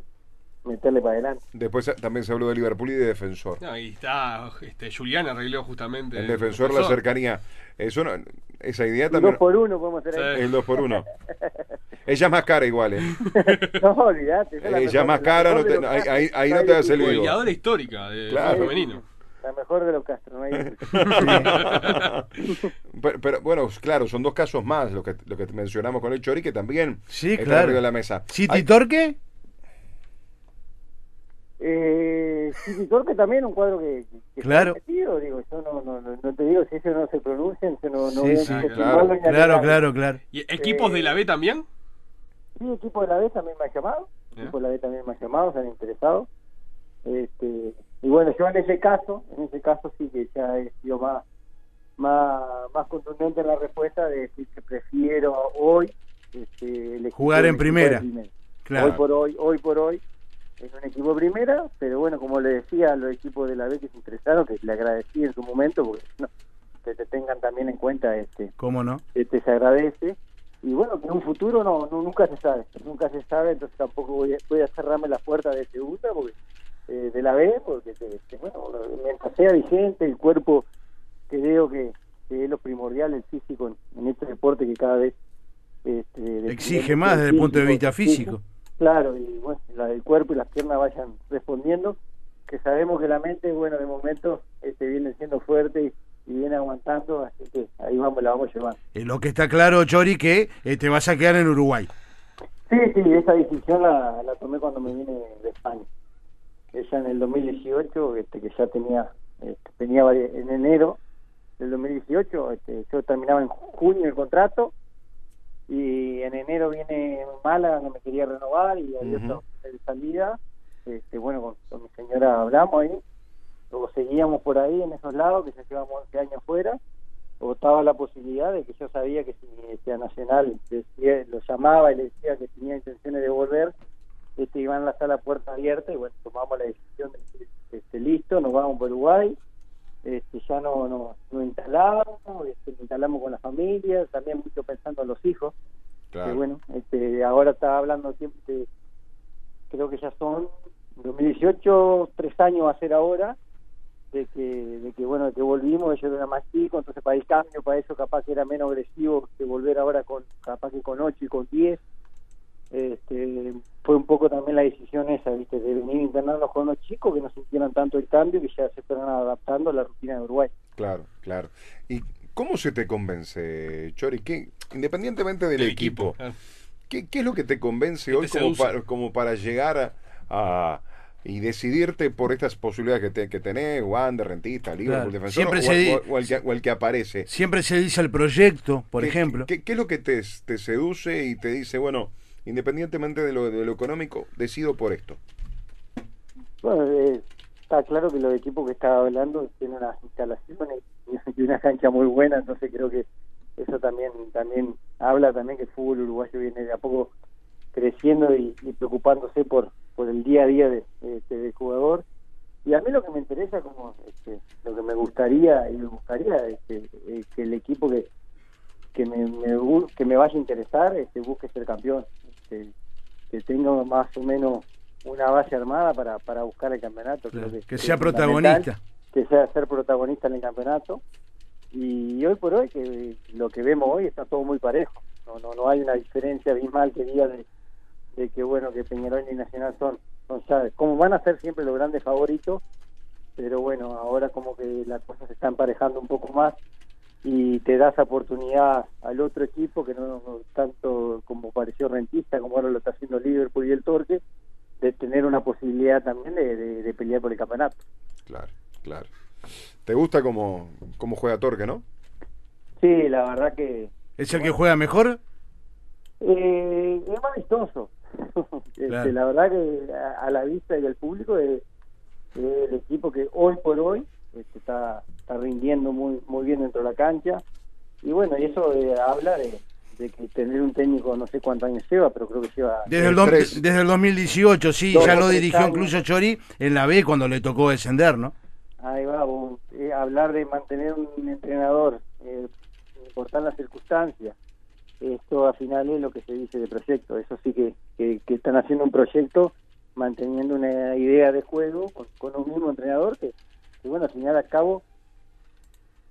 meterle 0.65 0.99
para 1.01 1.13
adelante. 1.13 1.43
Después 1.53 1.89
también 2.01 2.23
se 2.25 2.33
habló 2.33 2.49
de 2.49 2.55
Liverpool 2.55 2.89
y 2.89 2.93
de 2.93 3.05
Defensor. 3.05 3.61
No, 3.61 3.77
y 3.77 3.89
está, 3.89 4.51
este, 4.61 4.89
Julián 4.93 5.27
arregló 5.27 5.63
justamente. 5.63 6.19
El 6.19 6.27
defensor, 6.27 6.73
la 6.73 6.83
cercanía. 6.83 7.39
Eso 7.77 8.03
no- 8.03 8.11
esa 8.59 8.85
idea 8.87 9.07
también. 9.09 9.33
Dos 9.33 9.39
por 9.39 9.55
uno 9.55 9.79
podemos 9.79 10.05
hacer 10.05 10.19
ahí. 10.21 10.35
Sí. 10.37 10.41
El 10.41 10.51
2 10.51 10.65
por 10.65 10.81
1 10.81 11.05
Ella 12.07 12.25
es 12.25 12.31
más 12.31 12.43
cara 12.43 12.65
igual, 12.65 12.93
¿eh? 12.93 13.01
no, 13.83 13.91
olvidate. 13.91 14.57
Ella 14.57 15.01
es 15.01 15.07
más 15.07 15.19
cara, 15.19 15.53
no 15.53 15.63
de 15.63 15.77
te- 15.79 15.85
ahí- 15.85 16.01
ahí- 16.09 16.29
ahí 16.33 16.51
no 16.53 16.63
te 16.63 16.75
hace 16.75 16.93
el 16.95 17.01
equipo, 17.01 17.11
vivo. 17.11 17.21
Goleadora 17.23 17.51
histórica 17.51 18.09
del 18.09 18.29
Claro. 18.31 18.57
femenino. 18.59 19.01
La 19.47 19.53
mejor 19.53 19.85
de 19.85 19.93
los 19.93 20.03
Castro, 20.03 20.39
no 20.39 20.43
hay 20.43 20.51
pero, 23.01 23.19
pero, 23.21 23.41
bueno, 23.41 23.69
claro, 23.79 24.05
son 24.05 24.21
dos 24.21 24.33
casos 24.33 24.65
más 24.65 24.91
lo 24.91 25.03
que, 25.03 25.15
lo 25.25 25.37
que 25.37 25.47
mencionamos 25.53 26.01
con 26.01 26.11
el 26.11 26.19
Chori, 26.19 26.41
que 26.41 26.51
también 26.51 26.99
Sí, 27.07 27.31
está 27.31 27.45
claro. 27.45 27.59
arriba 27.61 27.75
de 27.77 27.81
la 27.81 27.91
mesa. 27.93 28.25
¿City 28.27 28.63
Torque? 28.63 29.15
Eh, 31.59 32.51
sí, 32.65 32.87
Torque 32.87 33.15
también 33.15 33.45
un 33.45 33.53
cuadro 33.53 33.79
que, 33.79 34.03
que 34.35 34.41
Claro. 34.41 34.75
está 34.75 34.81
metido, 34.85 35.17
digo, 35.21 35.41
yo 35.49 35.61
no, 35.61 35.81
no, 35.81 36.01
no, 36.01 36.19
no 36.21 36.33
te 36.35 36.43
digo 36.43 36.65
si 36.69 36.75
ellos 36.75 36.93
no 36.93 37.07
se 37.07 37.21
pronuncian, 37.21 37.77
yo 37.81 37.89
no, 37.89 38.11
no 38.11 38.21
Sí, 38.23 38.35
sí, 38.35 38.53
ni 38.53 38.69
claro. 38.69 39.07
Claro, 39.21 39.61
claro, 39.61 39.93
claro. 39.93 40.19
¿Y 40.29 40.41
equipos 40.53 40.91
de 40.91 41.03
la 41.03 41.13
B 41.13 41.23
también? 41.23 41.63
Sí, 42.59 42.69
equipo 42.69 42.99
de 42.99 43.07
la 43.07 43.17
B 43.19 43.29
también 43.29 43.55
me 43.57 43.63
ha 43.65 43.73
llamado, 43.73 44.09
equipo 44.35 44.57
de 44.57 44.63
la 44.63 44.69
B 44.69 44.79
también 44.79 45.03
me 45.07 45.13
ha 45.13 45.19
llamado, 45.21 45.53
se 45.53 45.59
han 45.59 45.67
interesado. 45.67 46.27
Este, 47.05 47.73
y 48.01 48.09
bueno, 48.09 48.33
yo 48.37 48.47
en 48.47 48.57
ese 48.57 48.79
caso, 48.79 49.23
en 49.35 49.43
ese 49.43 49.61
caso 49.61 49.93
sí 49.97 50.09
que 50.09 50.27
ya 50.35 50.57
he 50.59 50.71
sido 50.81 50.99
más, 50.99 51.23
más, 51.97 52.41
más 52.73 52.87
contundente 52.87 53.41
en 53.41 53.47
la 53.47 53.55
respuesta 53.55 54.07
de 54.07 54.21
decir 54.21 54.47
que 54.53 54.61
prefiero 54.61 55.35
hoy 55.55 55.91
este, 56.33 57.09
Jugar 57.11 57.45
en 57.45 57.57
primera. 57.57 58.03
Claro. 58.63 58.87
Hoy 58.87 58.91
por 58.93 59.11
hoy, 59.11 59.35
hoy 59.39 59.57
por 59.59 59.79
hoy, 59.79 60.01
en 60.59 60.69
un 60.75 60.83
equipo 60.83 61.13
de 61.13 61.15
primera, 61.15 61.65
pero 61.79 61.99
bueno, 61.99 62.19
como 62.19 62.39
le 62.41 62.49
decía 62.49 62.93
a 62.93 62.95
los 62.95 63.13
equipos 63.13 63.47
de 63.47 63.55
la 63.55 63.67
B 63.67 63.79
que 63.79 63.87
se 63.87 63.97
interesaron, 63.97 64.45
que 64.45 64.57
le 64.61 64.73
agradecí 64.73 65.23
en 65.23 65.33
su 65.33 65.41
momento, 65.41 65.83
porque 65.85 66.03
no, 66.19 66.27
que 66.87 66.95
te 66.95 67.05
tengan 67.05 67.39
también 67.39 67.69
en 67.69 67.77
cuenta 67.77 68.15
este 68.15 68.51
¿Cómo 68.55 68.83
no? 68.83 69.01
este 69.13 69.41
se 69.41 69.51
agradece 69.51 70.15
y 70.63 70.73
bueno 70.73 70.99
que 70.99 71.07
en 71.07 71.13
un 71.13 71.21
futuro 71.21 71.63
no, 71.63 71.87
no 71.91 72.01
nunca 72.01 72.27
se 72.27 72.37
sabe 72.37 72.65
nunca 72.85 73.09
se 73.09 73.21
sabe 73.23 73.51
entonces 73.51 73.77
tampoco 73.77 74.13
voy 74.13 74.33
a, 74.33 74.37
voy 74.49 74.61
a 74.61 74.67
cerrarme 74.67 75.09
la 75.09 75.17
puerta 75.17 75.49
de 75.49 75.65
segunda 75.65 76.09
porque 76.13 76.33
eh, 76.87 77.11
de 77.13 77.21
la 77.21 77.33
B 77.33 77.61
porque 77.65 77.91
este, 77.91 78.37
bueno 78.37 78.71
mientras 79.03 79.35
sea 79.35 79.51
vigente 79.51 80.05
el 80.05 80.17
cuerpo 80.17 80.65
creo 81.29 81.69
que, 81.69 81.91
que 82.29 82.43
es 82.45 82.49
lo 82.49 82.57
primordial 82.57 83.13
el 83.13 83.23
físico 83.23 83.67
en, 83.67 83.75
en 83.99 84.07
este 84.07 84.25
deporte 84.25 84.65
que 84.65 84.73
cada 84.73 84.97
vez 84.97 85.13
este, 85.83 86.51
Exige 86.51 86.95
más 86.95 87.17
desde 87.17 87.29
el 87.31 87.37
punto 87.37 87.59
de 87.59 87.65
vista 87.65 87.91
físico. 87.91 88.41
claro 88.77 89.15
y 89.17 89.39
bueno 89.39 89.59
la, 89.75 89.91
el 89.91 90.03
cuerpo 90.03 90.33
y 90.33 90.37
las 90.37 90.47
piernas 90.47 90.77
vayan 90.77 91.13
respondiendo 91.29 91.97
que 92.47 92.59
sabemos 92.59 92.99
que 93.01 93.07
la 93.07 93.19
mente 93.19 93.51
bueno 93.51 93.77
de 93.77 93.85
momento 93.85 94.41
este 94.61 94.87
viene 94.87 95.13
siendo 95.13 95.39
fuerte 95.39 95.81
y, 95.83 96.31
y 96.31 96.33
viene 96.39 96.55
aguantando 96.55 97.25
así 97.25 97.43
que 97.51 97.67
ahí 97.79 97.97
vamos 97.97 98.21
la 98.23 98.31
vamos 98.31 98.53
llevando 98.53 98.77
Eh, 98.93 99.03
lo 99.05 99.19
que 99.19 99.29
está 99.29 99.47
claro, 99.47 99.83
Chori, 99.85 100.17
que 100.17 100.49
eh, 100.63 100.77
te 100.77 100.89
vas 100.89 101.07
a 101.07 101.15
quedar 101.17 101.35
en 101.35 101.47
Uruguay. 101.47 101.87
Sí, 102.69 102.77
sí, 102.93 103.01
esa 103.13 103.33
decisión 103.33 103.81
la, 103.81 104.21
la 104.23 104.35
tomé 104.35 104.59
cuando 104.59 104.79
me 104.81 104.93
vine 104.93 105.13
de 105.43 105.49
España. 105.49 105.81
Ella 106.79 106.99
en 106.99 107.05
el 107.07 107.19
2018, 107.19 108.15
este, 108.17 108.41
que 108.41 108.49
ya 108.57 108.67
tenía, 108.67 109.11
este, 109.41 109.71
tenía 109.77 110.03
en 110.11 110.49
enero 110.49 110.99
del 111.59 111.71
2018, 111.71 112.51
este, 112.51 112.85
yo 112.91 113.03
terminaba 113.03 113.41
en 113.41 113.47
junio 113.47 114.05
el 114.05 114.13
contrato 114.15 114.73
y 115.67 116.21
en 116.21 116.33
enero 116.35 116.69
viene 116.69 117.25
Málaga, 117.43 117.79
no 117.81 117.89
me 117.89 117.99
quería 117.99 118.25
renovar 118.25 118.77
y 118.79 118.95
había 118.95 119.17
otra 119.37 119.79
salida. 119.85 120.39
Este, 120.85 121.17
bueno, 121.17 121.41
con, 121.41 121.55
con 121.69 121.83
mi 121.83 121.89
señora 121.89 122.41
hablamos 122.41 122.81
ahí, 122.81 122.99
luego 123.71 123.89
seguíamos 123.91 124.41
por 124.41 124.57
ahí 124.57 124.81
en 124.81 124.93
esos 124.93 125.13
lados, 125.13 125.45
que 125.45 125.51
ya 125.51 125.63
llevamos 125.69 126.03
11 126.03 126.19
años 126.19 126.43
fuera. 126.45 126.77
O 127.39 127.51
estaba 127.51 127.83
la 127.83 127.93
posibilidad 127.93 128.51
de 128.51 128.63
que 128.63 128.73
yo 128.79 128.89
sabía 128.89 129.23
que 129.23 129.33
si 129.33 129.47
este, 129.69 129.95
Nacional 129.97 130.59
decía- 130.71 131.23
lo 131.27 131.39
llamaba 131.47 131.91
y 131.91 131.95
le 131.95 132.03
decía 132.05 132.35
que 132.37 132.47
tenía 132.47 132.75
intenciones 132.77 133.21
de 133.21 133.29
volver, 133.29 133.73
este, 134.37 134.59
iban 134.59 134.87
a 134.87 135.07
la 135.07 135.17
puerta 135.17 135.53
abierta 135.53 135.91
y 135.91 135.95
bueno, 135.95 136.15
tomamos 136.23 136.57
la 136.59 136.65
decisión 136.65 137.11
de 137.11 137.17
decir, 137.19 137.47
este, 137.71 137.99
listo, 137.99 138.39
nos 138.39 138.53
vamos 138.53 138.77
por 138.77 138.89
Uruguay, 138.91 139.35
este, 140.03 140.41
ya 140.47 140.61
no, 140.61 140.87
no, 140.87 141.15
nos 141.31 141.43
instalamos, 141.43 142.05
este, 142.47 142.71
nos 142.71 142.81
instalamos 142.81 143.21
con 143.21 143.31
la 143.31 143.39
familia, 143.39 144.05
también 144.05 144.37
mucho 144.43 144.63
pensando 144.63 145.01
en 145.01 145.07
los 145.09 145.23
hijos, 145.25 145.53
Claro. 146.11 146.31
que 146.31 146.37
bueno, 146.37 146.61
este, 146.73 147.23
ahora 147.23 147.51
estaba 147.51 147.79
hablando 147.79 148.13
siempre, 148.13 148.53
de- 148.53 148.67
creo 149.69 149.89
que 149.89 149.97
ya 149.97 150.11
son 150.17 150.47
2018, 150.95 152.09
tres 152.15 152.39
años 152.39 152.65
va 152.67 152.71
a 152.71 152.79
ser 152.79 152.93
ahora, 152.93 153.35
de 154.13 154.25
que, 154.27 154.39
de 154.41 154.93
que 154.93 155.05
bueno, 155.05 155.25
de 155.25 155.33
que 155.33 155.41
volvimos, 155.41 155.93
ellos 155.97 156.13
eran 156.13 156.29
más 156.29 156.43
chicos, 156.51 156.79
entonces 156.79 157.03
para 157.03 157.17
el 157.17 157.25
cambio, 157.25 157.61
para 157.61 157.77
eso 157.79 157.93
capaz 157.95 158.23
que 158.23 158.31
era 158.31 158.45
menos 158.45 158.69
agresivo 158.71 159.27
que 159.37 159.43
volver 159.43 159.77
ahora 159.77 160.03
con, 160.03 160.23
capaz 160.41 160.71
que 160.71 160.81
con 160.81 161.01
8 161.01 161.25
y 161.25 161.27
con 161.27 161.47
10, 161.51 161.79
este, 162.71 163.53
fue 163.83 163.95
un 163.95 164.05
poco 164.05 164.29
también 164.29 164.55
la 164.57 164.63
decisión 164.63 165.09
esa, 165.09 165.31
viste, 165.31 165.59
de 165.59 165.73
venir 165.73 165.97
a 165.97 166.01
internarnos 166.01 166.51
con 166.51 166.67
los 166.67 166.79
chicos 166.81 167.13
que 167.13 167.21
no 167.21 167.29
sintieran 167.29 167.71
tanto 167.73 167.97
el 167.97 168.07
cambio, 168.07 168.41
que 168.41 168.49
ya 168.57 168.69
se 168.69 168.81
fueran 168.81 169.07
adaptando 169.09 169.69
a 169.69 169.73
la 169.73 169.83
rutina 169.83 170.15
de 170.15 170.21
Uruguay. 170.21 170.49
Claro, 170.75 171.05
claro. 171.21 171.49
¿Y 171.87 172.01
cómo 172.33 172.57
se 172.57 172.71
te 172.71 172.85
convence, 172.87 173.91
Chori? 173.95 174.19
¿Qué, 174.19 174.49
independientemente 174.73 175.47
del 175.47 175.61
equipo, 175.63 176.13
claro. 176.13 176.33
¿qué, 176.89 177.07
qué 177.07 177.19
es 177.19 177.25
lo 177.25 177.33
que 177.33 177.43
te 177.43 177.59
convence 177.59 178.11
¿Qué 178.11 178.17
hoy 178.17 178.27
te 178.27 178.39
como, 178.39 178.55
para, 178.55 178.81
como 178.81 179.13
para 179.13 179.35
llegar 179.35 179.77
a, 179.77 179.93
a- 180.29 180.81
y 181.23 181.39
decidirte 181.41 182.09
por 182.09 182.31
estas 182.31 182.55
posibilidades 182.55 183.03
que, 183.03 183.09
te, 183.09 183.29
que 183.29 183.39
tenés, 183.41 183.83
Wander, 183.83 184.27
Rentista, 184.27 184.75
Liverpool, 184.75 185.11
Claro. 185.11 185.25
Defensor, 185.25 185.33
Siempre 185.33 185.59
o, 185.59 185.61
se 185.61 185.75
di- 185.75 185.89
o- 185.91 186.13
o 186.13 186.17
el 186.19 186.27
que, 186.27 186.35
o 186.37 186.53
el 186.53 186.61
que 186.61 186.69
aparece? 186.69 187.27
Siempre 187.27 187.63
se 187.63 187.79
dice 187.79 187.99
el 188.01 188.09
proyecto, 188.11 188.85
por 188.89 189.03
¿Qué- 189.03 189.09
ejemplo. 189.09 189.45
¿qué, 189.45 189.61
qué 189.61 189.71
es 189.73 189.77
lo 189.77 189.87
que 189.87 189.97
te, 189.97 190.21
te 190.45 190.57
seduce 190.57 191.25
y 191.25 191.35
te 191.35 191.49
dice, 191.49 191.79
bueno, 191.79 192.11
independientemente 192.47 193.21
de 193.21 193.33
lo, 193.33 193.51
de 193.51 193.65
lo 193.65 193.71
económico, 193.71 194.25
decido 194.37 194.75
por 194.75 194.93
esto? 194.93 195.15
Bueno, 196.61 196.87
eh, 196.87 197.21
está 197.61 197.83
claro 197.83 198.09
que 198.09 198.19
los 198.19 198.33
equipos 198.33 198.65
que 198.65 198.71
estaba 198.71 199.05
hablando 199.05 199.49
tienen 199.59 199.77
unas 199.77 200.01
instalaciones 200.01 200.79
y 201.35 201.41
una 201.41 201.59
cancha 201.59 201.89
muy 201.89 202.07
buena, 202.07 202.37
entonces 202.37 202.71
creo 202.73 202.89
que 202.89 203.05
eso 203.57 203.79
también 203.79 204.11
también 204.31 204.75
habla 204.99 205.33
también 205.33 205.57
que 205.57 205.63
el 205.63 205.69
fútbol 205.69 206.01
uruguayo 206.01 206.39
viene 206.39 206.63
de 206.63 206.71
a 206.71 206.77
poco 206.77 207.09
creciendo 207.73 208.33
y, 208.35 208.53
preocupándose 208.77 209.43
por 209.43 209.71
por 209.95 210.09
el 210.09 210.23
día 210.23 210.43
a 210.43 210.47
día 210.47 210.69
de, 210.69 210.83
este, 211.01 211.37
del 211.37 211.53
jugador 211.53 212.05
y 212.65 212.73
a 212.75 212.81
mí 212.81 212.91
lo 212.91 213.03
que 213.03 213.11
me 213.11 213.19
interesa 213.19 213.61
como 213.61 213.95
este, 214.07 214.39
lo 214.63 214.75
que 214.75 214.81
me 214.83 214.93
gustaría 214.93 215.69
y 215.71 215.77
me 215.77 215.87
gustaría 215.87 216.35
este, 216.47 216.87
eh, 217.07 217.23
que 217.35 217.41
el 217.41 217.53
equipo 217.53 217.89
que 217.89 218.07
que 218.93 219.05
me, 219.05 219.17
me 219.25 219.85
que 219.95 220.05
me 220.05 220.17
vaya 220.17 220.35
a 220.35 220.37
interesar 220.37 220.95
este, 220.95 221.19
busque 221.21 221.47
ser 221.49 221.65
campeón 221.65 222.05
este, 222.49 222.71
que 223.29 223.41
tenga 223.41 223.71
más 223.83 224.15
o 224.15 224.23
menos 224.23 224.65
una 225.05 225.29
base 225.29 225.55
armada 225.55 225.93
para, 225.93 226.19
para 226.19 226.43
buscar 226.43 226.71
el 226.73 226.79
campeonato. 226.79 227.29
Creo 227.29 227.49
que 227.65 227.77
sea 227.77 227.97
protagonista. 227.97 228.79
Que 229.13 229.25
sea 229.25 229.47
ser 229.47 229.67
protagonista 229.67 230.27
en 230.27 230.35
el 230.35 230.41
campeonato. 230.41 231.01
Y 231.71 232.25
hoy 232.25 232.35
por 232.35 232.53
hoy, 232.53 232.69
que 232.69 233.15
lo 233.33 233.49
que 233.49 233.61
vemos 233.61 233.89
hoy 233.91 234.05
está 234.05 234.25
todo 234.25 234.43
muy 234.43 234.59
parejo. 234.59 235.01
No, 235.25 235.39
no, 235.39 235.53
no 235.53 235.69
hay 235.69 235.81
una 235.81 235.93
diferencia 235.93 236.53
abismal 236.53 236.91
que 236.93 237.03
diga 237.03 237.27
de, 237.27 237.45
de 238.15 238.29
que 238.29 238.43
bueno 238.43 238.71
que 238.71 238.85
Peñarol 238.85 239.25
y 239.29 239.35
Nacional 239.35 239.75
son, 239.77 239.97
son 240.27 240.41
como 240.75 240.95
van 240.95 241.13
a 241.13 241.19
ser 241.19 241.39
siempre 241.41 241.65
los 241.65 241.75
grandes 241.75 242.03
favoritos, 242.03 242.61
pero 243.35 243.59
bueno, 243.59 243.97
ahora 243.97 244.29
como 244.29 244.55
que 244.55 244.83
la 244.87 244.99
cosa 244.99 245.27
se 245.27 245.33
está 245.33 245.49
emparejando 245.49 245.99
un 245.99 246.07
poco 246.07 246.31
más 246.31 246.53
y 247.23 247.59
te 247.59 247.77
das 247.77 247.97
oportunidad 247.99 248.85
al 249.01 249.19
otro 249.21 249.43
equipo 249.43 249.83
que 249.85 249.93
no, 249.93 250.07
no 250.07 250.41
tanto 250.53 251.21
como 251.25 251.51
pareció 251.51 251.87
rentista 251.87 252.39
como 252.39 252.55
ahora 252.55 252.69
lo 252.69 252.77
está 252.77 252.91
haciendo 252.91 253.19
Liverpool 253.19 253.67
y 253.67 253.71
el 253.71 253.83
Torque 253.83 254.21
de 254.81 254.93
tener 254.93 255.25
una 255.25 255.41
posibilidad 255.41 256.03
también 256.03 256.35
de, 256.35 256.55
de- 256.55 256.83
de 256.83 256.93
pelear 256.93 257.19
por 257.21 257.31
el 257.31 257.37
campeonato 257.37 257.75
Claro, 258.25 258.47
claro. 258.83 259.05
¿Te 259.85 259.93
gusta 259.93 260.21
cómo, 260.21 260.69
cómo 260.97 261.15
juega 261.15 261.37
Torque, 261.39 261.65
no? 261.65 261.81
sí 262.81 263.09
la 263.09 263.29
verdad 263.29 263.53
que 263.55 263.89
¿Es 264.17 264.33
el 264.33 264.41
que 264.41 264.51
juega 264.51 264.75
mejor? 264.75 265.19
eh, 266.19 267.01
es 267.07 267.21
más 267.21 267.35
vistoso 267.35 267.89
Este, 268.67 268.87
Claro. 268.87 269.11
la 269.11 269.25
verdad 269.25 269.49
que 269.51 269.93
a, 269.93 270.25
a 270.25 270.31
la 270.31 270.43
vista 270.45 270.77
y 270.77 270.85
al 270.85 270.95
público 270.95 271.37
es, 271.37 271.61
es 272.35 272.43
el 272.69 272.75
equipo 272.75 273.11
que 273.11 273.27
hoy 273.33 273.55
por 273.63 273.79
hoy 273.79 274.05
este, 274.39 274.59
está, 274.59 275.03
está 275.21 275.37
rindiendo 275.37 275.91
muy 275.91 276.19
muy 276.27 276.45
bien 276.45 276.61
dentro 276.61 276.83
de 276.83 276.89
la 276.89 276.95
cancha 276.95 277.41
y 278.01 278.11
bueno 278.11 278.37
y 278.37 278.45
eso 278.45 278.73
eh, 278.73 278.95
habla 278.99 279.37
de, 279.37 279.59
de 279.97 280.09
que 280.09 280.27
tener 280.29 280.61
un 280.61 280.73
técnico 280.73 281.15
no 281.17 281.27
sé 281.27 281.39
cuántos 281.41 281.69
años 281.69 281.83
lleva 281.89 282.09
pero 282.09 282.27
creo 282.27 282.41
que 282.41 282.49
lleva 282.55 282.83
Desde 282.85 283.07
el, 283.09 283.15
do- 283.15 283.25
desde 283.25 283.81
el 283.81 283.87
2018, 283.87 284.71
sí, 284.73 284.93
Dos 284.93 285.05
ya 285.05 285.15
lo 285.15 285.29
dirigió 285.29 285.59
años. 285.59 285.69
incluso 285.69 286.01
Chori 286.01 286.37
en 286.59 286.73
la 286.73 286.85
B 286.85 287.03
cuando 287.03 287.27
le 287.27 287.41
tocó 287.41 287.69
descender, 287.69 288.17
¿no? 288.17 288.33
Ahí 288.83 289.05
va, 289.05 289.23
vos, 289.23 289.59
eh, 289.71 289.91
hablar 289.91 290.33
de 290.33 290.45
mantener 290.45 290.93
un 290.93 291.27
entrenador, 291.27 291.99
eh, 292.23 292.47
importar 293.07 293.41
las 293.41 293.55
circunstancias. 293.55 294.35
Esto 294.99 295.47
al 295.47 295.55
final 295.55 295.89
es 295.89 295.99
lo 295.99 296.11
que 296.11 296.21
se 296.21 296.33
dice 296.33 296.59
de 296.59 296.67
proyecto. 296.67 297.17
Eso 297.17 297.37
sí 297.43 297.53
que, 297.53 297.73
que, 297.97 298.21
que 298.25 298.35
están 298.35 298.55
haciendo 298.55 298.83
un 298.85 298.91
proyecto 298.91 299.53
manteniendo 299.95 300.55
una 300.55 300.95
idea 300.95 301.31
de 301.31 301.41
juego 301.41 301.89
con, 301.89 302.07
con 302.19 302.35
un 302.35 302.49
mismo 302.51 302.69
entrenador 302.69 303.17
que, 303.17 303.33
que, 303.87 303.89
bueno, 303.89 304.05
al 304.05 304.11
final 304.11 304.35
al 304.35 304.47
cabo 304.47 304.83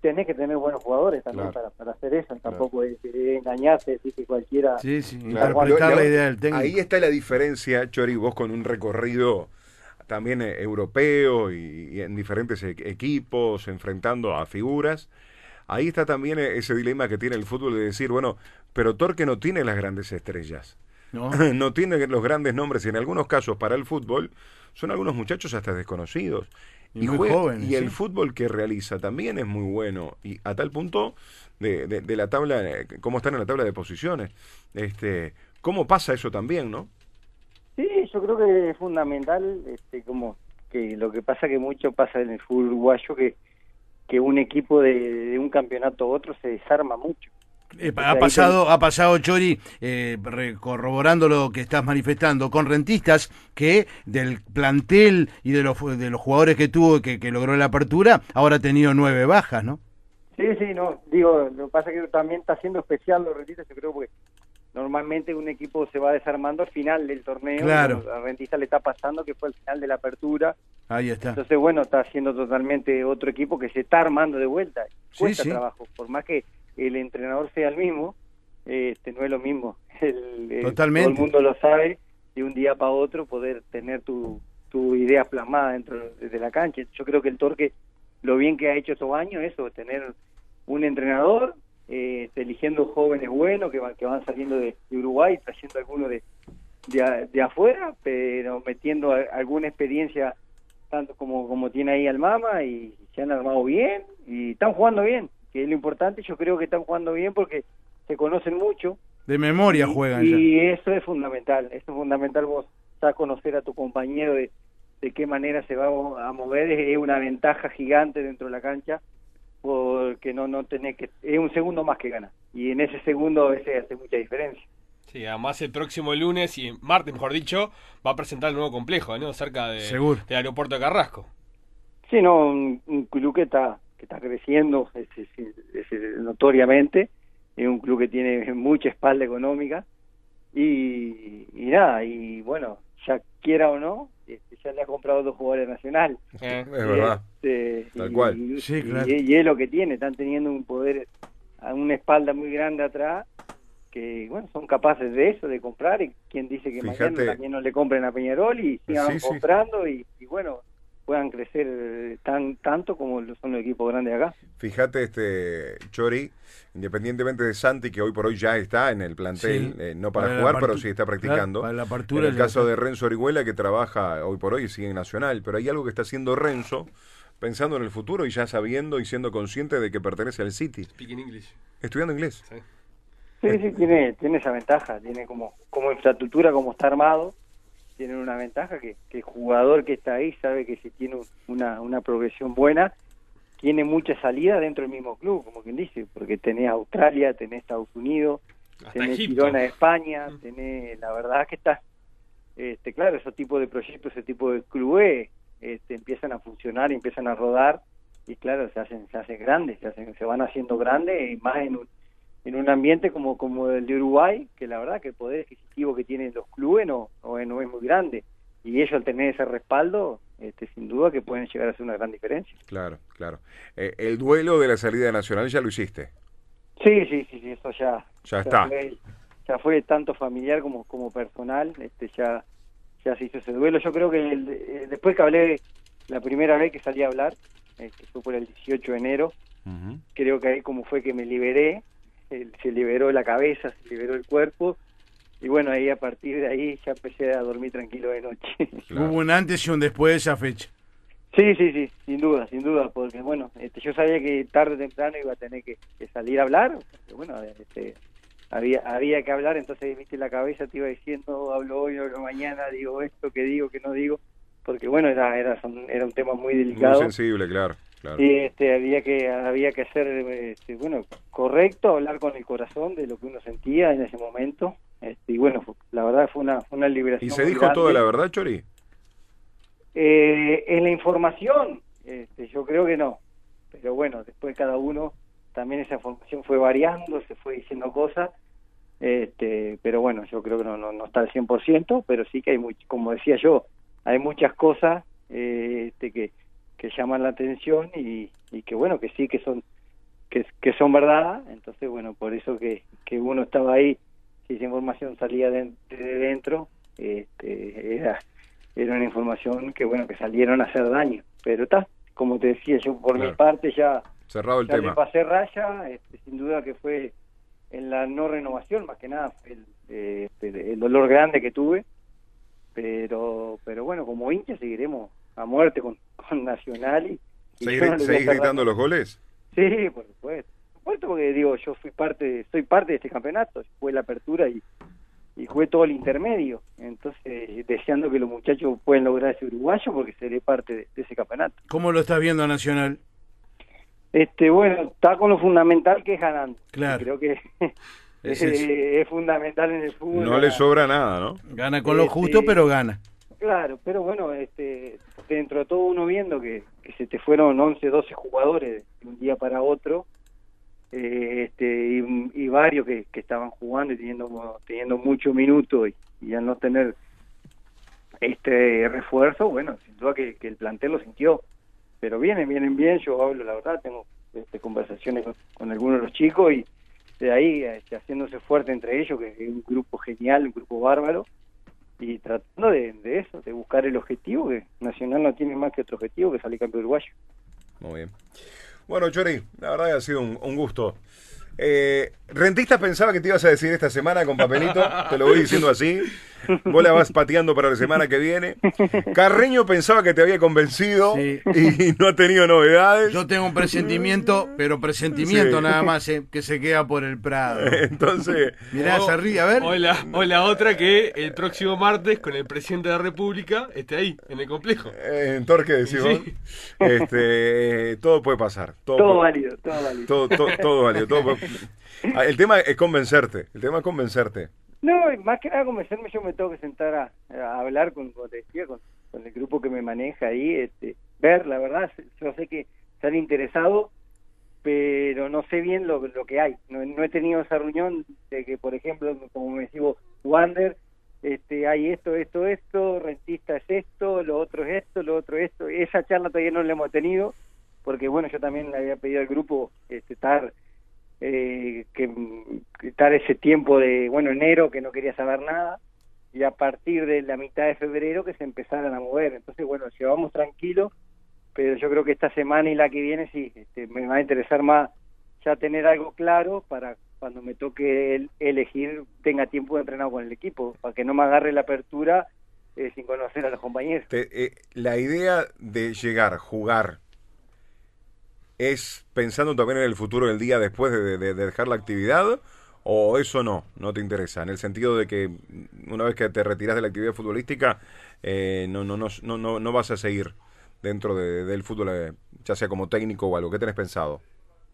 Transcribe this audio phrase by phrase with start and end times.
[0.00, 1.70] tenés que tener buenos jugadores también Claro.
[1.70, 2.36] para, para hacer eso.
[2.36, 4.78] Tampoco es, es engañarse, decir que cualquiera...
[4.78, 6.56] Sí, sí, Claro, interpretar la idea del técnico.
[6.62, 9.48] Ahí está la diferencia, Chori, vos con un recorrido
[10.06, 15.08] también eh, europeo y, y en diferentes e- equipos, enfrentando a figuras.
[15.66, 18.36] Ahí está también eh, ese dilema que tiene el fútbol de decir, bueno,
[18.72, 20.76] pero Torque no tiene las grandes estrellas,
[21.12, 21.30] ¿no?
[21.54, 24.30] no tiene los grandes nombres y en algunos casos para el fútbol
[24.74, 26.48] son algunos muchachos hasta desconocidos.
[27.02, 27.90] Y muy juega- jóvenes, y el sí.
[27.90, 31.14] fútbol que realiza también es muy bueno y a tal punto
[31.60, 34.30] de, de- de la tabla, eh, cómo están en la tabla de posiciones.
[34.74, 36.88] Este, ¿Cómo pasa eso también, no?
[37.76, 40.36] Sí, yo creo que es fundamental, este, como
[40.70, 43.36] que lo que pasa que mucho pasa en el fútbol uruguayo que
[44.08, 44.94] que un equipo de,
[45.32, 47.28] de un campeonato a otro se desarma mucho.
[47.78, 50.16] Eh, ha pasado, ha pasado Chori, eh,
[50.60, 56.20] corroborando lo que estás manifestando, con rentistas que del plantel y de los, de los
[56.20, 59.80] jugadores que tuvo, que, que logró la apertura, ahora ha tenido nueve bajas, ¿no?
[60.36, 63.66] Sí, sí, no, digo, lo que pasa es que también está siendo especial los rentistas,
[63.68, 64.08] yo creo que
[64.74, 68.04] normalmente un equipo se va desarmando al final del torneo, Claro.
[68.14, 70.54] a rentista le está pasando que fue al final de la apertura,
[70.88, 71.30] Ahí está.
[71.30, 75.42] entonces bueno, está siendo totalmente otro equipo que se está armando de vuelta, Sí, cuesta
[75.44, 75.48] sí.
[75.48, 76.44] trabajo, por más que
[76.76, 78.14] el entrenador sea el mismo,
[78.64, 81.04] este no es lo mismo, el, el- Totalmente.
[81.08, 81.98] todo el mundo lo sabe,
[82.34, 86.82] de un día para otro poder tener tu, tu idea plasmada dentro de la cancha,
[86.92, 87.72] yo creo que el Torque,
[88.22, 90.12] lo bien que ha hecho estos años, eso, tener
[90.66, 91.54] un entrenador,
[91.88, 96.22] eh, eligiendo jóvenes buenos que van, que van saliendo de, de Uruguay, trayendo algunos de,
[97.32, 100.34] de, afuera, pero metiendo a- alguna experiencia
[100.90, 105.02] tanto como, como tiene ahí al Mama y se han armado bien y están jugando
[105.02, 107.64] bien, que es lo importante, yo creo que están jugando bien porque
[108.06, 110.36] se conocen mucho De memoria y, juegan ya.
[110.36, 112.66] y eso es fundamental, eso es fundamental vos
[113.00, 114.50] ya conocer a tu compañero de,
[115.00, 119.00] de qué manera se va a mover, es una ventaja gigante dentro de la cancha
[119.62, 123.46] porque no no tenés que es un segundo más que gana y en ese segundo
[123.46, 124.62] a veces hace mucha diferencia.
[125.06, 127.70] Sí, además el próximo lunes y martes, mejor dicho,
[128.06, 129.32] va a presentar el nuevo complejo, ¿no?
[129.32, 130.20] Cerca de, Seguro.
[130.28, 131.24] del aeropuerto de Carrasco.
[132.10, 137.10] Sí, no, un, un club que está que está creciendo es- es- es- notoriamente,
[137.56, 139.84] es un club que tiene mucha espalda económica
[140.52, 145.36] y, y nada, y bueno, ya quiera o no, este, ya le ha comprado dos
[145.36, 146.18] jugadores nacional.
[146.40, 147.20] Eh, Es verdad.
[147.42, 148.38] Este, Tal y- cual.
[148.38, 149.06] y- Sí, y- claro.
[149.08, 151.06] y, es lo que tiene, están teniendo un poder,
[151.58, 153.26] a una espalda muy grande atrás,
[153.90, 157.04] que bueno, son capaces de eso, de comprar, y quien dice que Fíjate.
[157.10, 159.28] mañana también no le compren a Peñarol y sigan Sí, sí.
[159.28, 160.60] comprando y, y bueno,
[161.06, 164.34] puedan crecer eh, tan tanto como son los equipos grandes de acá.
[164.58, 166.30] Fíjate, este Chori,
[166.74, 169.74] independientemente de Santi, que hoy por hoy ya está en el plantel, Sí.
[169.78, 171.60] eh, no para, jugar, pero sí está practicando.
[171.60, 174.64] Claro, para la en apertura el caso de Renzo Orihuela, que trabaja hoy por hoy
[174.64, 176.86] y sigue en Nacional, pero hay algo que está haciendo Renzo,
[177.38, 180.84] pensando en el futuro y ya sabiendo y siendo consciente de que pertenece al City,
[180.84, 181.54] Speaking English.
[181.80, 182.42] estudiando inglés.
[182.48, 182.56] Sí.
[183.42, 187.32] Sí, sí, tiene, tiene esa ventaja, tiene como, como infraestructura, como está armado,
[187.96, 191.26] tiene una ventaja que, que el jugador que está ahí sabe que si tiene un-
[191.48, 192.92] una, una progresión buena,
[193.60, 197.88] tiene mucha salida dentro del mismo club, como quien dice, porque tenés Australia, tenés Estados
[197.94, 198.40] Unidos,
[198.80, 199.16] Hasta tenés.
[199.16, 200.38] Girona España, Mm.
[200.40, 201.80] tenés, la verdad que está,
[202.56, 205.30] este, claro, esos tipos de proyectos, ese tipo de clubes,
[205.62, 207.80] este, empiezan a funcionar, empiezan a rodar,
[208.26, 211.56] y claro, se hacen, se hacen grandes, se, hacen, se van haciendo grandes, y más
[211.56, 211.88] en un,
[212.46, 215.94] en un ambiente como, como el de Uruguay, que la verdad que el poder adquisitivo
[215.96, 218.24] que tienen los clubes no, no, es, no es muy grande,
[218.62, 221.96] y ellos al tener ese respaldo, este, sin duda que pueden llegar a hacer una
[221.96, 222.56] gran diferencia.
[222.66, 223.40] Claro, claro.
[223.76, 226.10] Eh, el duelo de la salida nacional ya lo hiciste.
[226.84, 228.68] Sí, sí, sí, sí eso ya, Ya está.
[228.68, 228.96] Fue,
[229.48, 232.44] ya fue tanto familiar como como personal, este ya
[233.04, 233.78] ya se hizo ese duelo.
[233.78, 235.62] Yo creo que el- eh, después que hablé
[236.08, 237.36] la primera vez que salí a hablar,
[237.76, 239.34] que fue por el 18 de enero,
[240.14, 241.82] creo que ahí como fue que me liberé,
[242.28, 244.76] se liberó la cabeza, se liberó el cuerpo,
[245.40, 248.38] y bueno, ahí a partir de ahí ya empecé a dormir tranquilo de noche.
[248.88, 249.06] Claro.
[249.10, 250.68] Hubo un antes y un después de esa fecha.
[251.34, 254.78] Sí, sí, sí, sin duda, sin duda, porque bueno, este, yo sabía que tarde o
[254.78, 256.78] temprano iba a tener que, que salir a hablar,
[257.14, 257.94] bueno, este,
[258.50, 262.70] había había que hablar, entonces viste la cabeza te iba diciendo, hablo hoy, hablo mañana,
[262.70, 264.18] digo esto, que digo, que no digo,
[264.64, 267.76] porque bueno, era era son- era un tema muy Muy delicado sensible, claro.
[268.06, 268.22] Claro.
[268.22, 273.06] y este había que había que hacer este, bueno, correcto, hablar con el corazón de
[273.06, 274.74] lo que uno sentía en ese momento.
[275.00, 277.74] Este, y bueno, fue- la verdad fue una una liberación ¿Y se dijo grande.
[277.74, 278.62] toda la verdad, Chori?
[279.94, 283.18] Eh, en la información, este, yo creo que no.
[283.72, 285.12] Pero bueno, después cada uno,
[285.54, 288.30] también esa información fue variando, se fue diciendo cosas.
[289.00, 292.52] Este, pero bueno, yo creo que no, no, no está al 100%, pero sí que
[292.52, 293.66] hay, como decía yo,
[294.04, 296.30] hay muchas cosas eh, este, que,
[296.78, 299.62] que llaman la atención y, y que bueno, que sí que son
[300.30, 301.42] que, que son verdad.
[301.50, 303.96] Entonces, bueno, por eso que, que uno estaba ahí,
[304.46, 308.18] si esa información salía de, de dentro, este, era
[308.74, 312.76] era una información que bueno que salieron a hacer daño pero está como te decía
[312.78, 313.30] yo por Claro.
[313.30, 314.94] mi parte ya, Cerrado el ya le tema.
[314.94, 317.12] pasé raya este, sin duda que fue
[317.70, 321.84] en la no renovación más que nada fue el, eh, el dolor grande que tuve
[322.74, 327.20] pero pero bueno como hincha seguiremos a muerte con, con Nacional y,
[327.60, 329.20] y ¿Seguís, no gritando los goles?
[329.54, 330.50] Sí, por supuesto.
[330.72, 334.48] Por supuesto porque digo, yo fui parte, soy parte de este campeonato, fue la apertura
[334.48, 334.62] y,
[335.36, 336.62] y jugué todo el intermedio.
[336.78, 341.16] Entonces, deseando que los muchachos puedan lograr ese uruguayo porque seré parte de, de ese
[341.16, 341.54] campeonato.
[341.68, 342.98] ¿Cómo lo estás viendo a Nacional?
[344.12, 346.58] Este, bueno, está con lo fundamental que es ganando.
[346.70, 347.02] Claro.
[347.02, 347.40] Creo que
[348.26, 348.72] Es es, eso.
[348.72, 350.24] es fundamental en el fútbol.
[350.24, 351.36] No le sobra nada, ¿no?
[351.54, 352.44] Gana con lo justo, sí.
[352.46, 352.98] pero gana.
[353.38, 354.98] Claro, pero bueno, este,
[355.34, 359.18] dentro de todo uno viendo que, que se te fueron 11, 12 jugadores de un
[359.18, 360.06] día para otro,
[360.92, 366.34] eh, este, y, varios que, que estaban jugando y teniendo, teniendo mucho minuto y, y
[366.34, 366.94] al no tener
[368.20, 371.42] este refuerzo, bueno, sin duda que, que el plantel lo sintió.
[372.00, 376.06] Pero vienen, vienen bien, yo hablo la verdad, tengo este, conversaciones con, con algunos de
[376.06, 376.64] los chicos y
[377.18, 381.26] de ahí este, haciéndose fuerte entre ellos, que es un grupo genial, un grupo bárbaro
[381.98, 385.82] y tratando de, de eso, de buscar el objetivo, que Nacional no tiene más que
[385.82, 387.12] otro objetivo que salir campeón uruguayo.
[387.80, 388.10] Muy bien.
[388.86, 390.94] Bueno, Chori, la verdad que ha sido un, un gusto.
[391.58, 395.40] Eh, Rentista pensaba que te ibas a decir esta semana con papelito, te lo voy
[395.40, 396.00] diciendo así.
[396.64, 398.56] Vos la vas pateando para la semana que viene.
[399.14, 401.40] Carreño pensaba que te había convencido Sí.
[401.54, 403.12] y no ha tenido novedades.
[403.12, 405.62] Yo tengo un presentimiento, pero presentimiento Sí.
[405.62, 407.60] nada más, eh, que se queda por el Prado.
[407.72, 409.62] Entonces, Mirá, O- se ríe, a ver.
[409.62, 413.68] O la, o la otra que el próximo martes, con el presidente de la República,
[413.74, 414.90] esté ahí, en el complejo.
[414.96, 416.34] eh, en Torque decís vos, Sí.
[416.80, 418.74] este, todo puede pasar.
[418.84, 420.06] Todo, Todo puede- válido, todo válido.
[420.06, 421.45] todo, todo, todo válido, todo puede-
[422.02, 423.46] El tema es convencerte.
[423.54, 424.48] El tema es convencerte.
[424.82, 426.94] No, más que nada convencerme, yo me tengo que sentar
[427.30, 428.80] a, hablar con, como te decía, con,
[429.14, 433.90] el grupo que me maneja ahí, este, ver, la verdad, yo sé que están interesados,
[434.62, 436.56] pero no sé bien lo, que hay.
[436.68, 439.80] No, no he tenido esa reunión de que, por ejemplo, como me decía
[440.22, 440.76] Wander,
[441.22, 445.50] este, hay esto, esto, esto, rentista es esto, lo otro es esto, lo otro es
[445.50, 445.68] esto.
[445.68, 447.34] Esa charla todavía no la hemos tenido,
[447.82, 450.52] porque bueno, yo también le había pedido al grupo este, estar
[451.20, 452.10] eh, que,
[452.82, 455.80] estar ese tiempo de, bueno, enero que no quería saber nada
[456.32, 459.32] y a partir de la mitad de febrero que se empezaran a mover.
[459.34, 460.92] Entonces, bueno, llevamos tranquilo,
[461.54, 464.20] pero yo creo que esta semana y la que viene sí, este, me va a
[464.20, 464.90] interesar más
[465.44, 470.24] ya tener algo claro para cuando me toque el- elegir tenga tiempo de entrenar con
[470.24, 472.26] el equipo, para que no me agarre la apertura
[472.76, 474.06] eh, sin conocer a los compañeros.
[474.10, 476.98] Eh, la idea de llegar, jugar,
[478.58, 482.40] es pensando también en el futuro del día después de, de- de dejar la actividad,
[482.84, 485.30] o eso no, no te interesa, en el sentido de que
[485.88, 487.80] una vez que te retiras de la actividad futbolística,
[488.22, 490.34] eh, no, no, no, no, no, no vas a seguir
[490.82, 492.12] dentro de- del fútbol, eh,
[492.44, 493.50] ya sea como técnico o algo.
[493.50, 494.20] ¿Qué tenés pensado?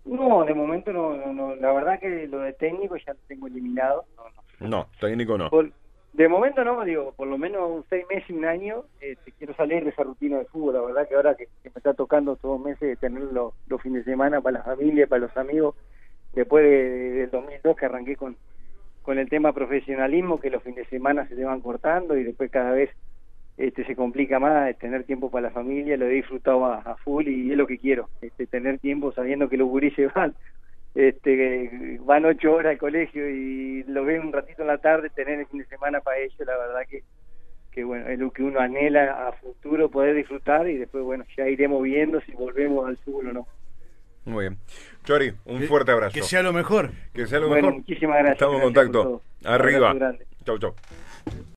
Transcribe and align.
No, 0.04 0.44
de 0.44 0.54
momento 0.54 0.92
no, 0.92 1.16
no, 1.16 1.32
no, 1.32 1.54
la 1.56 1.72
verdad 1.72 2.00
que 2.00 2.26
lo 2.26 2.38
de 2.40 2.52
técnico 2.54 2.96
ya 2.96 3.12
lo 3.14 3.20
tengo 3.28 3.46
eliminado. 3.46 4.04
No, 4.16 4.24
no. 4.30 4.42
No, 4.60 4.88
técnico 5.00 5.36
no. 5.36 5.50
Por- 5.50 5.72
de 6.12 6.28
momento 6.28 6.62
no, 6.62 6.84
digo, 6.84 7.12
por 7.16 7.26
lo 7.26 7.38
menos 7.38 7.84
seis 7.88 8.04
meses, 8.10 8.28
un 8.30 8.44
año, 8.44 8.84
este, 9.00 9.32
quiero 9.32 9.54
salir 9.54 9.82
de 9.82 9.90
esa 9.90 10.02
rutina 10.02 10.38
de 10.38 10.44
fútbol. 10.44 10.74
La 10.74 10.80
verdad 10.82 11.08
que 11.08 11.14
ahora 11.14 11.34
que, 11.34 11.48
me 11.64 11.70
está 11.74 11.94
tocando 11.94 12.36
todos 12.36 12.60
meses 12.60 12.80
de 12.80 12.96
tener 12.96 13.22
los, 13.22 13.54
fines 13.82 14.04
de 14.04 14.12
semana 14.12 14.40
para 14.42 14.58
la 14.58 14.64
familia, 14.64 15.06
para 15.06 15.22
los 15.22 15.36
amigos, 15.36 15.74
después 16.34 16.64
de, 16.64 17.12
del 17.12 17.30
2002 17.30 17.76
que 17.76 17.86
arranqué 17.86 18.16
con, 18.16 18.36
con 19.02 19.18
el 19.18 19.30
tema 19.30 19.54
profesionalismo, 19.54 20.38
que 20.38 20.50
los 20.50 20.62
fines 20.62 20.84
de 20.84 20.96
semana 20.96 21.26
se 21.28 21.34
te 21.34 21.44
van 21.44 21.62
cortando 21.62 22.16
y 22.16 22.24
después 22.24 22.50
cada 22.50 22.72
vez 22.72 22.90
este 23.56 23.84
se 23.84 23.96
complica 23.96 24.38
más 24.38 24.76
tener 24.78 25.04
tiempo 25.04 25.30
para 25.30 25.48
la 25.48 25.54
familia, 25.54 25.96
lo 25.96 26.06
he 26.06 26.10
disfrutado 26.10 26.66
a, 26.66 26.78
a 26.78 26.96
full 26.96 27.26
y 27.26 27.50
es 27.50 27.56
lo 27.56 27.66
que 27.66 27.78
quiero, 27.78 28.08
este 28.20 28.46
tener 28.46 28.78
tiempo 28.78 29.12
sabiendo 29.12 29.48
que 29.48 29.56
los 29.56 29.68
gurises 29.68 30.12
van 30.12 30.34
este 30.94 31.98
van 32.02 32.24
ocho 32.26 32.52
horas 32.54 32.72
al 32.72 32.78
colegio 32.78 33.28
y 33.28 33.82
lo 33.84 34.04
ven 34.04 34.20
un 34.26 34.32
ratito 34.32 34.62
en 34.62 34.68
la 34.68 34.78
tarde, 34.78 35.10
tener 35.10 35.40
el 35.40 35.46
fin 35.46 35.60
de 35.60 35.66
semana 35.66 36.00
para 36.00 36.18
ellos, 36.18 36.34
la 36.46 36.56
verdad 36.56 36.82
que 36.88 37.02
que 37.70 37.84
bueno, 37.84 38.06
es 38.08 38.18
lo 38.18 38.30
que 38.30 38.42
uno 38.42 38.60
anhela 38.60 39.28
a 39.28 39.32
futuro 39.32 39.90
poder 39.90 40.14
disfrutar 40.14 40.68
y 40.68 40.76
después 40.76 41.02
bueno, 41.04 41.24
ya 41.36 41.48
iremos 41.48 41.82
viendo 41.82 42.20
si 42.20 42.32
volvemos 42.32 42.86
al 42.86 42.98
fútbol 42.98 43.28
o 43.28 43.32
no. 43.32 43.46
Muy 44.26 44.44
bien. 44.44 44.58
Chori, 45.04 45.32
un 45.46 45.60
Que- 45.60 45.66
fuerte 45.66 45.90
abrazo. 45.90 46.12
Que 46.14 46.22
sea 46.22 46.42
lo 46.42 46.52
mejor. 46.52 46.90
Que 47.14 47.26
sea 47.26 47.40
lo 47.40 47.48
Bueno, 47.48 47.68
mejor. 47.68 47.80
muchísimas 47.80 48.16
gracias. 48.18 48.34
Estamos 48.34 48.56
en 48.56 48.62
contacto. 48.62 49.22
Arriba. 49.44 49.94
Chau, 50.44 50.58
chau. 50.58 50.74